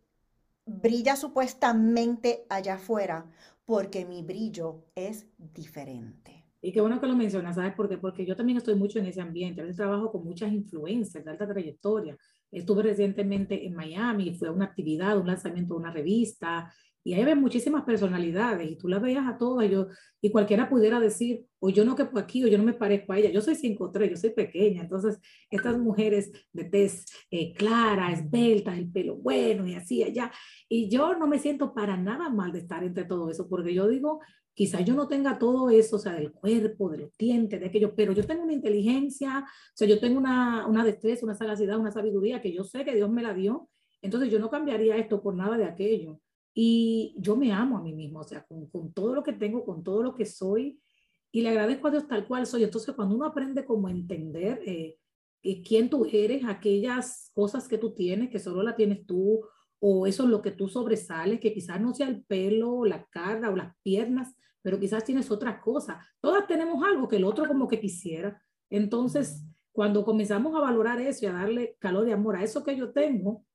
brilla 0.65 1.15
supuestamente 1.15 2.45
allá 2.49 2.75
afuera, 2.75 3.25
porque 3.69 4.03
mi 4.03 4.23
brillo 4.23 4.87
es 4.95 5.27
diferente. 5.37 6.47
Y 6.59 6.71
qué 6.71 6.81
bueno 6.81 6.99
que 6.99 7.05
lo 7.05 7.15
mencionas, 7.15 7.53
¿sabes 7.53 7.75
por 7.75 7.87
qué? 7.87 7.99
Porque 7.99 8.25
yo 8.25 8.35
también 8.35 8.57
estoy 8.57 8.73
mucho 8.73 8.97
en 8.97 9.05
ese 9.05 9.21
ambiente. 9.21 9.61
A 9.61 9.63
veces 9.63 9.77
trabajo 9.77 10.11
con 10.11 10.25
muchas 10.25 10.51
influencers 10.51 11.23
de 11.23 11.29
alta 11.29 11.47
trayectoria. 11.47 12.17
Estuve 12.51 12.81
recientemente 12.81 13.67
en 13.67 13.75
Miami, 13.75 14.33
fue 14.33 14.47
a 14.47 14.51
una 14.51 14.65
actividad, 14.65 15.19
un 15.19 15.27
lanzamiento 15.27 15.75
de 15.75 15.81
una 15.81 15.91
revista, 15.91 16.73
y 17.09 17.15
ahí 17.15 17.25
ven 17.25 17.41
muchísimas 17.41 17.85
personalidades 17.85 18.69
y 18.69 18.75
tú 18.75 18.87
las 18.87 19.01
veías 19.01 19.25
a 19.27 19.35
todas 19.35 19.67
yo, 19.67 19.87
y 20.21 20.29
cualquiera 20.29 20.69
pudiera 20.69 20.99
decir, 20.99 21.43
o 21.57 21.71
yo 21.71 21.83
no 21.83 21.95
quepo 21.95 22.19
aquí, 22.19 22.43
o 22.43 22.47
yo 22.47 22.59
no 22.59 22.63
me 22.63 22.73
parezco 22.73 23.13
a 23.13 23.17
ella. 23.17 23.31
Yo 23.31 23.41
soy 23.41 23.55
5'3, 23.55 24.11
yo 24.11 24.15
soy 24.15 24.29
pequeña. 24.29 24.83
Entonces, 24.83 25.19
estas 25.49 25.79
mujeres 25.79 26.31
de 26.53 26.65
tez 26.65 27.07
eh, 27.31 27.51
clara, 27.55 28.11
esbelta, 28.11 28.77
el 28.77 28.91
pelo 28.91 29.15
bueno 29.15 29.65
y 29.65 29.73
así 29.73 30.03
allá. 30.03 30.31
Y 30.67 30.87
yo 30.87 31.15
no 31.15 31.25
me 31.25 31.39
siento 31.39 31.73
para 31.73 31.97
nada 31.97 32.29
mal 32.29 32.51
de 32.51 32.59
estar 32.59 32.83
entre 32.83 33.05
todo 33.05 33.31
eso, 33.31 33.49
porque 33.49 33.73
yo 33.73 33.87
digo, 33.87 34.19
quizás 34.53 34.85
yo 34.85 34.93
no 34.93 35.07
tenga 35.07 35.39
todo 35.39 35.71
eso, 35.71 35.95
o 35.95 35.99
sea, 35.99 36.13
del 36.13 36.31
cuerpo, 36.31 36.91
de 36.91 36.99
los 36.99 37.17
dientes, 37.17 37.59
de 37.59 37.65
aquello, 37.65 37.95
pero 37.95 38.13
yo 38.13 38.23
tengo 38.23 38.43
una 38.43 38.53
inteligencia, 38.53 39.39
o 39.39 39.73
sea, 39.73 39.87
yo 39.87 39.99
tengo 39.99 40.19
una, 40.19 40.67
una 40.67 40.85
destreza, 40.85 41.25
una 41.25 41.33
sagacidad, 41.33 41.79
una 41.79 41.91
sabiduría 41.91 42.39
que 42.39 42.53
yo 42.53 42.63
sé 42.63 42.85
que 42.85 42.93
Dios 42.93 43.09
me 43.09 43.23
la 43.23 43.33
dio. 43.33 43.67
Entonces, 44.03 44.29
yo 44.31 44.37
no 44.37 44.51
cambiaría 44.51 44.95
esto 44.95 45.23
por 45.23 45.33
nada 45.33 45.57
de 45.57 45.65
aquello. 45.65 46.19
Y 46.61 47.15
yo 47.17 47.37
me 47.37 47.53
amo 47.53 47.77
a 47.77 47.81
mí 47.81 47.93
mismo, 47.93 48.19
o 48.19 48.23
sea, 48.25 48.45
con, 48.45 48.67
con, 48.67 48.91
todo 48.91 49.15
lo 49.15 49.23
que 49.23 49.31
tengo, 49.31 49.63
con 49.63 49.81
todo 49.81 50.03
lo 50.03 50.13
que 50.13 50.25
soy, 50.25 50.77
y 51.31 51.39
le 51.41 51.47
agradezco 51.47 51.87
a 51.87 51.91
Dios 51.91 52.05
tal 52.05 52.27
cual 52.27 52.45
soy. 52.45 52.65
Entonces, 52.65 52.93
cuando 52.95 53.15
uno 53.15 53.23
aprende 53.23 53.63
como 53.63 53.87
a 53.87 53.91
entender 53.91 54.61
eh, 54.65 54.97
quién 55.65 55.89
tú 55.89 56.05
eres, 56.11 56.43
aquellas 56.43 57.31
cosas 57.33 57.65
que 57.65 57.77
tú 57.77 57.93
tienes, 57.93 58.29
que 58.29 58.39
solo 58.39 58.61
la 58.61 58.75
tienes 58.75 59.05
tú, 59.05 59.39
o 59.79 60.05
eso 60.05 60.23
es 60.23 60.29
lo 60.29 60.41
que 60.41 60.51
tú 60.51 60.67
sobresales, 60.67 61.39
que 61.39 61.53
quizás 61.53 61.79
no 61.79 61.93
sea 61.93 62.09
el 62.09 62.25
pelo, 62.25 62.83
la 62.83 63.05
cara 63.05 63.49
o 63.49 63.55
las 63.55 63.73
piernas, 63.81 64.35
pero 64.61 64.77
quizás 64.81 65.05
tienes 65.05 65.31
otras 65.31 65.61
cosas. 65.61 66.05
Todas 66.19 66.45
tenemos 66.45 66.83
algo 66.83 67.07
que 67.07 67.15
el 67.15 67.23
otro 67.23 67.47
como 67.47 67.69
que 67.69 67.79
quisiera. 67.79 68.37
Entonces, 68.69 69.45
cuando 69.71 70.03
comenzamos 70.03 70.53
a 70.57 70.59
valorar 70.59 70.99
eso 70.99 71.23
y 71.23 71.29
a 71.29 71.33
darle 71.35 71.77
calor 71.79 72.03
de 72.03 72.11
amor 72.11 72.35
a 72.35 72.43
eso 72.43 72.65
que 72.65 72.75
yo 72.75 72.91
tengo, 72.91 73.45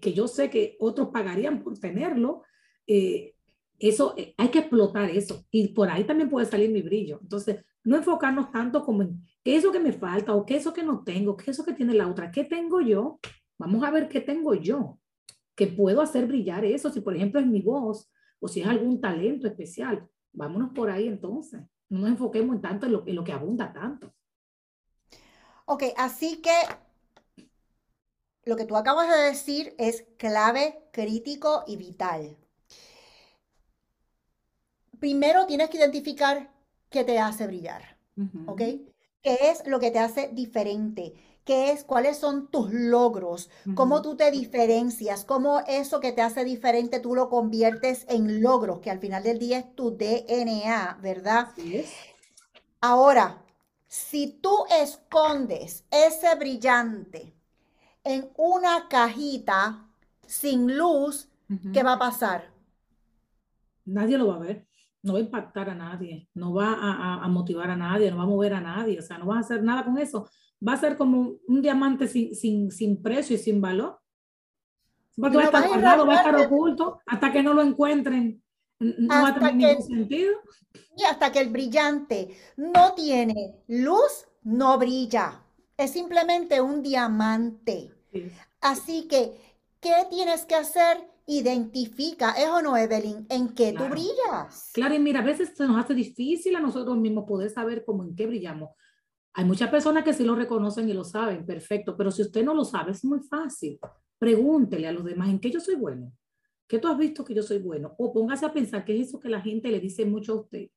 que, 0.00 0.12
yo 0.12 0.26
sé 0.26 0.50
que 0.50 0.76
otros 0.80 1.08
pagarían 1.08 1.62
por 1.62 1.78
tenerlo, 1.78 2.42
eh, 2.86 3.34
eso 3.78 4.14
eh, 4.16 4.34
hay 4.36 4.48
que 4.48 4.58
explotar 4.60 5.08
eso 5.10 5.44
y 5.52 5.68
por 5.68 5.88
ahí 5.88 6.04
también 6.04 6.28
puede 6.28 6.46
salir 6.46 6.70
mi 6.70 6.82
brillo. 6.82 7.20
Entonces, 7.22 7.64
no 7.84 7.96
enfocarnos 7.96 8.50
tanto 8.50 8.84
como 8.84 9.02
en 9.02 9.20
qué 9.44 9.54
es 9.54 9.60
eso 9.60 9.70
que 9.70 9.78
me 9.78 9.92
falta 9.92 10.34
o 10.34 10.44
qué 10.44 10.56
es 10.56 10.62
eso 10.62 10.72
que 10.72 10.82
no 10.82 11.04
tengo, 11.04 11.36
qué 11.36 11.42
es 11.44 11.48
eso 11.56 11.64
que 11.64 11.74
tiene 11.74 11.94
la 11.94 12.08
otra, 12.08 12.32
qué 12.32 12.44
tengo 12.44 12.80
yo. 12.80 13.20
Vamos 13.56 13.84
a 13.84 13.90
ver 13.90 14.08
qué 14.08 14.20
tengo 14.20 14.54
yo, 14.54 14.98
que 15.54 15.68
puedo 15.68 16.00
hacer 16.00 16.26
brillar 16.26 16.64
eso, 16.64 16.90
si 16.90 17.00
por 17.00 17.14
ejemplo 17.14 17.40
es 17.40 17.46
mi 17.46 17.62
voz 17.62 18.10
o 18.40 18.48
si 18.48 18.60
es 18.60 18.66
algún 18.66 19.00
talento 19.00 19.46
especial. 19.46 20.08
Vámonos 20.32 20.72
por 20.74 20.90
ahí 20.90 21.06
entonces. 21.06 21.60
No 21.88 22.00
nos 22.00 22.10
enfoquemos 22.10 22.56
en 22.56 22.62
tanto 22.62 22.86
en 22.86 22.92
lo, 22.92 23.06
en 23.06 23.14
lo 23.14 23.24
que 23.24 23.32
abunda 23.32 23.72
tanto. 23.72 24.12
Ok, 25.66 25.84
así 25.96 26.40
que 26.42 26.50
lo 28.48 28.56
que 28.56 28.64
tú 28.64 28.76
acabas 28.76 29.10
de 29.10 29.24
decir 29.24 29.74
es 29.76 30.06
clave, 30.16 30.82
crítico 30.90 31.64
y 31.66 31.76
vital. 31.76 32.38
Primero 34.98 35.44
tienes 35.44 35.68
que 35.68 35.76
identificar 35.76 36.50
qué 36.88 37.04
te 37.04 37.18
hace 37.18 37.46
brillar, 37.46 37.98
¿ok? 38.46 38.62
¿Qué 39.20 39.38
es 39.42 39.66
lo 39.66 39.78
que 39.78 39.90
te 39.90 39.98
hace 39.98 40.30
diferente? 40.32 41.12
¿Qué 41.44 41.72
es, 41.72 41.84
cuáles 41.84 42.16
son 42.16 42.50
tus 42.50 42.72
logros? 42.72 43.50
¿Cómo 43.74 44.00
tú 44.00 44.16
te 44.16 44.30
diferencias? 44.30 45.26
¿Cómo 45.26 45.60
eso 45.66 46.00
que 46.00 46.12
te 46.12 46.22
hace 46.22 46.42
diferente 46.44 47.00
tú 47.00 47.14
lo 47.14 47.28
conviertes 47.28 48.06
en 48.08 48.42
logros? 48.42 48.80
Que 48.80 48.90
al 48.90 48.98
final 48.98 49.24
del 49.24 49.38
día 49.38 49.58
es 49.58 49.74
tu 49.74 49.90
DNA, 49.90 50.98
¿verdad? 51.02 51.48
Sí 51.54 51.84
Ahora, 52.80 53.44
si 53.88 54.38
tú 54.40 54.64
escondes 54.70 55.84
ese 55.90 56.34
brillante, 56.36 57.37
en 58.08 58.30
una 58.38 58.88
cajita 58.88 59.86
sin 60.26 60.78
luz, 60.78 61.28
¿qué 61.74 61.82
va 61.82 61.92
a 61.92 61.98
pasar? 61.98 62.50
Nadie 63.84 64.16
lo 64.16 64.28
va 64.28 64.36
a 64.36 64.38
ver, 64.38 64.66
no 65.02 65.12
va 65.12 65.18
a 65.18 65.22
impactar 65.22 65.68
a 65.68 65.74
nadie, 65.74 66.26
no 66.32 66.54
va 66.54 66.74
a, 67.22 67.28
motivar 67.28 67.70
a 67.70 67.76
nadie, 67.76 68.10
no 68.10 68.16
va 68.16 68.22
a 68.22 68.26
mover 68.26 68.54
a 68.54 68.62
nadie, 68.62 68.98
o 68.98 69.02
sea, 69.02 69.18
no 69.18 69.26
va 69.26 69.36
a 69.36 69.40
hacer 69.40 69.62
nada 69.62 69.84
con 69.84 69.98
eso. 69.98 70.26
Va 70.66 70.72
a 70.72 70.78
ser 70.78 70.96
como 70.96 71.34
un 71.46 71.62
diamante 71.62 72.08
sin, 72.08 72.70
sin, 72.70 73.02
precio 73.02 73.36
y 73.36 73.38
sin 73.38 73.60
valor. 73.60 74.00
Porque 75.14 75.36
va 75.36 75.42
a 75.42 75.46
estar 75.46 75.68
guardado, 75.68 76.06
va 76.06 76.14
a 76.14 76.16
estar 76.16 76.36
oculto 76.36 77.00
hasta 77.06 77.30
que 77.30 77.42
no 77.42 77.52
lo 77.52 77.62
encuentren. 77.62 78.42
No 78.80 79.22
va 79.22 79.28
a 79.28 79.34
tener 79.34 79.54
ningún 79.54 79.82
sentido. 79.82 80.34
Y 80.96 81.04
hasta 81.04 81.30
que 81.30 81.40
el 81.40 81.50
brillante 81.50 82.34
no 82.56 82.94
tiene 82.94 83.62
luz, 83.68 84.26
no 84.44 84.78
brilla. 84.78 85.42
Es 85.76 85.92
simplemente 85.92 86.60
un 86.60 86.82
diamante. 86.82 87.97
Así 88.60 89.06
que, 89.08 89.32
¿qué 89.80 89.92
tienes 90.10 90.44
que 90.44 90.54
hacer? 90.54 90.98
Identifica, 91.26 92.32
¿es 92.32 92.48
o 92.48 92.62
no, 92.62 92.76
Evelyn? 92.76 93.26
¿En 93.28 93.54
qué 93.54 93.72
tú 93.72 93.84
brillas? 93.84 94.70
Claro, 94.72 94.94
y 94.94 94.98
mira, 94.98 95.20
a 95.20 95.24
veces 95.24 95.52
se 95.54 95.66
nos 95.66 95.76
hace 95.76 95.94
difícil 95.94 96.56
a 96.56 96.60
nosotros 96.60 96.96
mismos 96.96 97.26
poder 97.26 97.50
saber 97.50 97.84
cómo 97.84 98.02
en 98.02 98.16
qué 98.16 98.26
brillamos. 98.26 98.70
Hay 99.34 99.44
muchas 99.44 99.70
personas 99.70 100.04
que 100.04 100.14
sí 100.14 100.24
lo 100.24 100.34
reconocen 100.34 100.88
y 100.88 100.94
lo 100.94 101.04
saben, 101.04 101.44
perfecto, 101.44 101.96
pero 101.96 102.10
si 102.10 102.22
usted 102.22 102.44
no 102.44 102.54
lo 102.54 102.64
sabe, 102.64 102.92
es 102.92 103.04
muy 103.04 103.20
fácil. 103.20 103.78
Pregúntele 104.18 104.88
a 104.88 104.92
los 104.92 105.04
demás 105.04 105.28
en 105.28 105.38
qué 105.38 105.50
yo 105.50 105.60
soy 105.60 105.76
bueno. 105.76 106.12
¿Qué 106.66 106.78
tú 106.78 106.88
has 106.88 106.98
visto 106.98 107.24
que 107.24 107.34
yo 107.34 107.42
soy 107.42 107.58
bueno? 107.58 107.94
O 107.98 108.12
póngase 108.12 108.44
a 108.44 108.52
pensar 108.52 108.84
qué 108.84 109.00
es 109.00 109.08
eso 109.08 109.20
que 109.20 109.28
la 109.28 109.40
gente 109.40 109.70
le 109.70 109.80
dice 109.80 110.04
mucho 110.04 110.32
a 110.32 110.40
usted. 110.40 110.68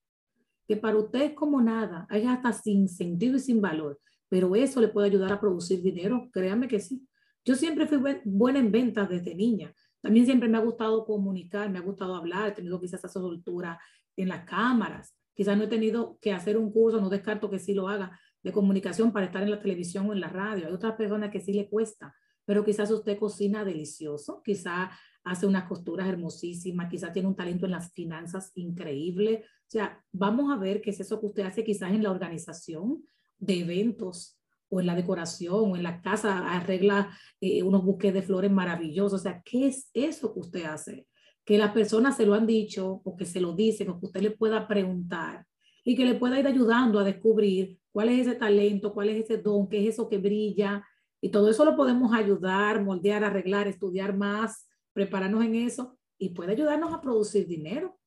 Que 0.67 0.77
para 0.77 0.97
usted 0.97 1.21
es 1.21 1.33
como 1.33 1.61
nada, 1.61 2.07
es 2.09 2.25
hasta 2.27 2.53
sin 2.53 2.87
sentido 2.87 3.37
y 3.37 3.39
sin 3.39 3.61
valor, 3.61 3.99
pero 4.29 4.55
eso 4.55 4.79
le 4.79 4.87
puede 4.87 5.07
ayudar 5.07 5.33
a 5.33 5.39
producir 5.39 5.81
dinero, 5.81 6.29
créanme 6.31 6.67
que 6.67 6.79
sí. 6.79 7.05
Yo 7.43 7.55
siempre 7.55 7.87
fui 7.87 7.99
buena 8.23 8.59
en 8.59 8.71
ventas 8.71 9.09
desde 9.09 9.35
niña. 9.35 9.73
También 10.01 10.25
siempre 10.25 10.49
me 10.49 10.57
ha 10.57 10.61
gustado 10.61 11.05
comunicar, 11.05 11.69
me 11.69 11.79
ha 11.79 11.81
gustado 11.81 12.15
hablar, 12.15 12.49
he 12.49 12.51
tenido 12.53 12.79
quizás 12.79 13.03
esa 13.03 13.19
soltura 13.19 13.79
en 14.15 14.29
las 14.29 14.45
cámaras. 14.45 15.15
Quizás 15.33 15.57
no 15.57 15.63
he 15.63 15.67
tenido 15.67 16.17
que 16.21 16.33
hacer 16.33 16.57
un 16.57 16.71
curso, 16.71 16.99
no 16.99 17.09
descarto 17.09 17.49
que 17.49 17.59
sí 17.59 17.73
lo 17.73 17.87
haga, 17.87 18.19
de 18.43 18.51
comunicación 18.51 19.11
para 19.11 19.27
estar 19.27 19.43
en 19.43 19.51
la 19.51 19.59
televisión 19.59 20.09
o 20.09 20.13
en 20.13 20.19
la 20.19 20.29
radio. 20.29 20.67
Hay 20.67 20.73
otras 20.73 20.95
personas 20.95 21.31
que 21.31 21.39
sí 21.39 21.53
le 21.53 21.69
cuesta, 21.69 22.15
pero 22.45 22.65
quizás 22.65 22.91
usted 22.91 23.17
cocina 23.17 23.63
delicioso, 23.63 24.41
quizás 24.43 24.89
hace 25.23 25.45
unas 25.45 25.65
costuras 25.65 26.07
hermosísimas, 26.07 26.89
quizás 26.89 27.13
tiene 27.13 27.27
un 27.27 27.35
talento 27.35 27.65
en 27.65 27.71
las 27.71 27.93
finanzas 27.93 28.51
increíble. 28.55 29.45
O 29.45 29.69
sea, 29.69 30.03
vamos 30.11 30.51
a 30.51 30.57
ver 30.57 30.81
qué 30.81 30.89
es 30.89 30.99
eso 30.99 31.19
que 31.19 31.27
usted 31.27 31.43
hace 31.43 31.63
quizás 31.63 31.91
en 31.91 32.03
la 32.03 32.11
organización 32.11 33.03
de 33.37 33.59
eventos 33.59 34.40
o 34.71 34.79
en 34.79 34.87
la 34.87 34.95
decoración 34.95 35.71
o 35.71 35.75
en 35.75 35.83
la 35.83 36.01
casa 36.01 36.49
arregla 36.49 37.15
eh, 37.41 37.61
unos 37.61 37.83
buques 37.83 38.13
de 38.13 38.21
flores 38.21 38.49
maravillosos. 38.49 39.19
O 39.19 39.23
sea, 39.23 39.41
¿qué 39.43 39.67
es 39.67 39.91
eso 39.93 40.33
que 40.33 40.39
usted 40.39 40.63
hace? 40.63 41.07
Que 41.45 41.57
las 41.57 41.73
personas 41.73 42.15
se 42.15 42.25
lo 42.25 42.33
han 42.33 42.47
dicho 42.47 43.01
o 43.03 43.15
que 43.17 43.25
se 43.25 43.41
lo 43.41 43.53
dicen 43.53 43.89
o 43.89 43.99
que 43.99 44.05
usted 44.05 44.21
le 44.21 44.31
pueda 44.31 44.67
preguntar 44.67 45.45
y 45.83 45.95
que 45.95 46.05
le 46.05 46.15
pueda 46.15 46.39
ir 46.39 46.47
ayudando 46.47 46.99
a 46.99 47.03
descubrir 47.03 47.79
cuál 47.91 48.09
es 48.09 48.27
ese 48.27 48.35
talento, 48.35 48.93
cuál 48.93 49.09
es 49.09 49.25
ese 49.25 49.37
don, 49.37 49.67
qué 49.67 49.81
es 49.81 49.93
eso 49.93 50.07
que 50.07 50.19
brilla. 50.19 50.87
Y 51.19 51.29
todo 51.29 51.49
eso 51.49 51.65
lo 51.65 51.75
podemos 51.75 52.13
ayudar, 52.13 52.81
moldear, 52.81 53.25
arreglar, 53.25 53.67
estudiar 53.67 54.15
más, 54.15 54.69
prepararnos 54.93 55.43
en 55.43 55.55
eso 55.55 55.97
y 56.17 56.29
puede 56.29 56.53
ayudarnos 56.53 56.93
a 56.93 57.01
producir 57.01 57.45
dinero. 57.45 57.99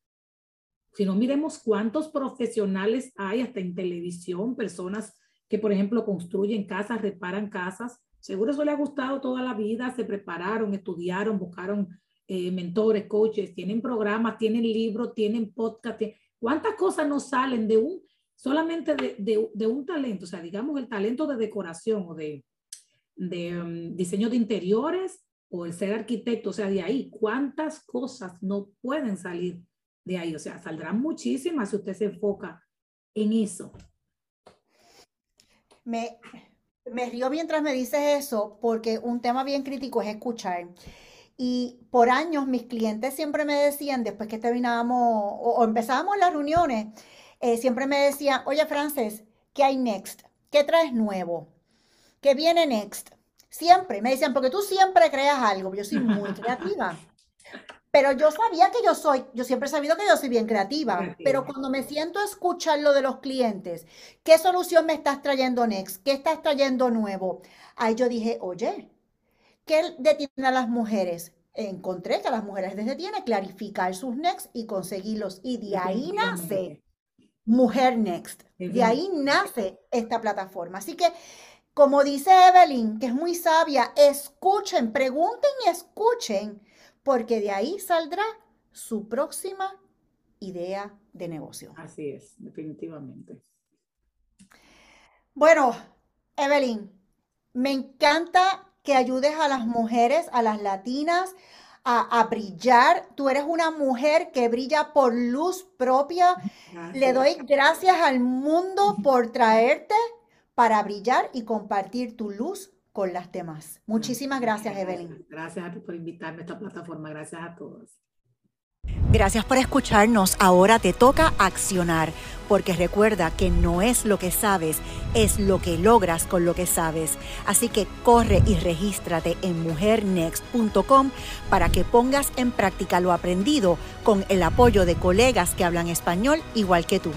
Si 0.94 1.05
no 1.05 1.14
miremos 1.14 1.59
cuántos 1.59 2.09
profesionales 2.09 3.12
hay 3.16 3.42
hasta 3.42 3.61
en 3.61 3.74
televisión, 3.74 4.57
personas 4.57 5.12
que, 5.48 5.59
por 5.59 5.72
ejemplo, 5.72 6.04
construyen 6.04 6.66
casas, 6.66 7.02
reparan 7.02 7.48
casas. 7.48 8.00
Seguro 8.20 8.52
eso 8.52 8.64
le 8.64 8.70
ha 8.70 8.76
gustado 8.76 9.20
toda 9.20 9.42
la 9.42 9.54
vida, 9.54 9.94
se 9.94 10.04
prepararon, 10.04 10.74
estudiaron, 10.74 11.38
buscaron 11.38 11.88
eh, 12.26 12.50
mentores, 12.50 13.07
coaches, 13.07 13.54
tienen 13.54 13.83
programas, 13.83 14.38
tienen 14.38 14.62
libros, 14.62 15.14
tienen 15.14 15.52
podcast. 15.52 16.00
¿Cuántas 16.38 16.74
cosas 16.74 17.07
nos 17.07 17.28
salen 17.28 17.68
de 17.68 17.76
un, 17.76 18.00
solamente 18.35 18.96
de, 18.96 19.50
de, 19.52 19.66
un 19.66 19.85
talento? 19.85 20.24
O 20.24 20.28
sea, 20.28 20.40
digamos 20.40 20.78
el 20.78 20.88
talento 20.88 21.26
de 21.26 21.37
decoración 21.37 22.04
o 22.09 22.14
de, 22.14 22.44
de 23.14 23.61
um, 23.61 23.94
diseño 23.94 24.30
de 24.30 24.37
interiores 24.37 25.24
o 25.50 25.66
el 25.66 25.72
ser 25.72 25.92
arquitecto, 25.92 26.50
o 26.50 26.52
sea, 26.52 26.68
de 26.68 26.83
ahí, 26.83 27.11
¿cuántas 27.11 27.85
cosas 27.85 28.42
no 28.42 28.70
pueden 28.80 29.16
salir 29.18 29.61
de 30.04 30.18
ahí? 30.18 30.35
O 30.35 30.38
sea, 30.38 30.59
saldrán 30.59 31.00
muchísimas 31.00 31.70
si 31.70 31.76
usted 31.76 31.94
se 31.94 32.07
enfoca 32.07 32.62
en 33.14 33.33
eso. 33.35 33.72
Me, 35.84 36.18
me 36.90 37.08
río 37.10 37.30
mientras 37.30 37.62
me 37.62 37.72
dices 37.72 38.24
eso 38.24 38.58
porque 38.60 38.98
un 38.98 39.20
tema 39.20 39.44
bien 39.44 39.62
crítico 39.62 40.02
es 40.02 40.08
escuchar. 40.08 40.68
Y 41.36 41.80
por 41.90 42.10
años 42.10 42.46
mis 42.46 42.64
clientes 42.64 43.14
siempre 43.14 43.44
me 43.44 43.54
decían, 43.54 44.04
después 44.04 44.28
que 44.28 44.38
terminábamos 44.38 44.98
o, 45.40 45.64
empezábamos 45.64 46.16
las 46.18 46.32
reuniones, 46.32 46.86
eh, 47.40 47.56
siempre 47.56 47.86
me 47.86 47.98
decían, 47.98 48.42
oye 48.46 48.64
Frances, 48.66 49.24
¿qué 49.52 49.64
hay 49.64 49.76
next? 49.76 50.22
¿Qué 50.50 50.62
traes 50.64 50.92
nuevo? 50.92 51.48
¿Qué 52.20 52.34
viene 52.34 52.66
next? 52.66 53.10
Siempre, 53.50 54.00
me 54.02 54.10
decían, 54.10 54.32
porque 54.32 54.50
tú 54.50 54.60
siempre 54.62 55.10
creas 55.10 55.38
algo, 55.38 55.74
yo 55.74 55.84
soy 55.84 56.00
muy 56.00 56.32
creativa. 56.32 56.96
Pero 57.94 58.11
yo 58.11 58.33
sabía 58.33 58.72
que 58.72 58.78
yo 58.85 58.92
soy, 58.92 59.24
yo 59.35 59.44
siempre 59.44 59.68
he 59.68 59.70
sabido 59.70 59.96
que 59.96 60.04
yo 60.04 60.16
soy 60.16 60.28
bien 60.28 60.48
creativa, 60.48 60.96
creativa, 60.96 61.16
pero 61.22 61.46
cuando 61.46 61.70
me 61.70 61.85
siento 61.85 62.18
a 62.18 62.24
escuchar 62.24 62.80
lo 62.80 62.92
de 62.92 63.02
los 63.02 63.20
clientes, 63.20 63.87
¿qué 64.24 64.37
solución 64.37 64.85
me 64.85 64.94
estás 64.94 65.22
trayendo 65.22 65.64
next? 65.64 66.02
¿Qué 66.02 66.11
estás 66.11 66.42
trayendo 66.42 66.90
nuevo? 66.90 67.42
Ahí 67.76 67.94
yo 67.94 68.09
dije, 68.09 68.38
oye, 68.40 68.90
¿qué 69.64 69.94
detiene 69.98 70.48
a 70.48 70.50
las 70.50 70.68
mujeres? 70.68 71.35
Encontré 71.54 72.20
que 72.20 72.26
a 72.26 72.33
las 72.33 72.42
mujeres 72.42 72.74
les 72.74 72.87
detiene 72.87 73.22
clarificar 73.22 73.94
sus 73.94 74.16
next 74.16 74.50
y 74.52 74.66
conseguirlos. 74.66 75.40
Y 75.44 75.59
de 75.59 75.76
ahí 75.76 76.11
nace 76.11 76.83
Mujer 77.44 77.96
Next. 77.96 78.42
De 78.59 78.83
ahí 78.83 79.09
nace 79.14 79.78
esta 79.92 80.20
plataforma. 80.20 80.78
Así 80.78 80.96
que 80.96 81.07
como 81.74 82.02
dice 82.04 82.30
Evelyn, 82.48 82.98
que 82.98 83.07
es 83.07 83.14
muy 83.14 83.35
sabia, 83.35 83.92
escuchen, 83.96 84.92
pregunten 84.92 85.50
y 85.66 85.70
escuchen, 85.70 86.61
porque 87.04 87.40
de 87.40 87.52
ahí 87.52 87.78
saldrá 87.78 88.24
su 88.72 89.08
próxima 89.08 89.80
idea 90.40 90.98
de 91.12 91.28
negocio. 91.28 91.72
Así 91.76 92.10
es, 92.10 92.34
definitivamente. 92.38 93.40
Bueno, 95.34 95.76
Evelyn, 96.36 96.90
me 97.52 97.70
encanta 97.70 98.72
que 98.82 98.94
ayudes 98.94 99.34
a 99.36 99.48
las 99.48 99.66
mujeres, 99.66 100.26
a 100.32 100.42
las 100.42 100.60
latinas, 100.60 101.34
a, 101.84 102.20
a, 102.20 102.24
brillar. 102.24 103.08
Tú 103.14 103.28
eres 103.28 103.44
una 103.46 103.70
mujer 103.70 104.32
que 104.32 104.48
brilla 104.48 104.92
por 104.92 105.14
luz 105.14 105.64
propia. 105.76 106.34
Gracias. 106.72 106.96
Le 106.96 107.12
doy 107.12 107.34
gracias 107.46 107.96
al 107.96 108.20
mundo 108.20 108.96
por 109.02 109.30
traerte 109.32 109.94
para 110.54 110.82
brillar 110.82 111.30
y 111.32 111.44
compartir 111.44 112.16
tu 112.16 112.30
luz 112.30 112.73
con 112.94 113.12
las 113.12 113.30
demás. 113.33 113.83
Muchísimas 113.87 114.40
gracias, 114.40 114.78
Evelyn. 114.78 115.26
Gracias 115.28 115.76
por 115.85 115.96
invitarme 115.96 116.38
a 116.38 116.40
esta 116.42 116.57
plataforma. 116.57 117.11
Gracias 117.11 117.42
a 117.42 117.57
todos. 117.57 117.98
Gracias 119.12 119.44
por 119.44 119.57
escucharnos. 119.57 120.37
Ahora 120.38 120.78
te 120.78 120.92
toca 120.92 121.35
accionar, 121.38 122.12
porque 122.48 122.72
recuerda 122.72 123.33
que 123.33 123.50
no 123.50 123.83
es 123.83 124.04
lo 124.04 124.20
que 124.20 124.30
sabes, 124.30 124.78
es 125.14 125.40
lo 125.40 125.61
que 125.61 125.76
logras 125.76 126.24
con 126.24 126.44
lo 126.44 126.54
que 126.54 126.66
sabes. 126.66 127.18
Así 127.46 127.68
que 127.68 127.88
corre 128.04 128.42
y 128.46 128.54
regístrate 128.54 129.37
en 129.42 129.61
mujernext.com 129.64 131.11
para 131.50 131.70
que 131.70 131.83
pongas 131.83 132.33
en 132.37 132.52
práctica 132.52 133.00
lo 133.00 133.11
aprendido 133.11 133.76
con 134.04 134.24
el 134.28 134.40
apoyo 134.40 134.87
de 134.87 134.94
colegas 134.94 135.57
que 135.57 135.64
hablan 135.64 135.88
español 135.88 136.40
igual 136.54 136.87
que 136.87 137.00
tú. 137.00 137.11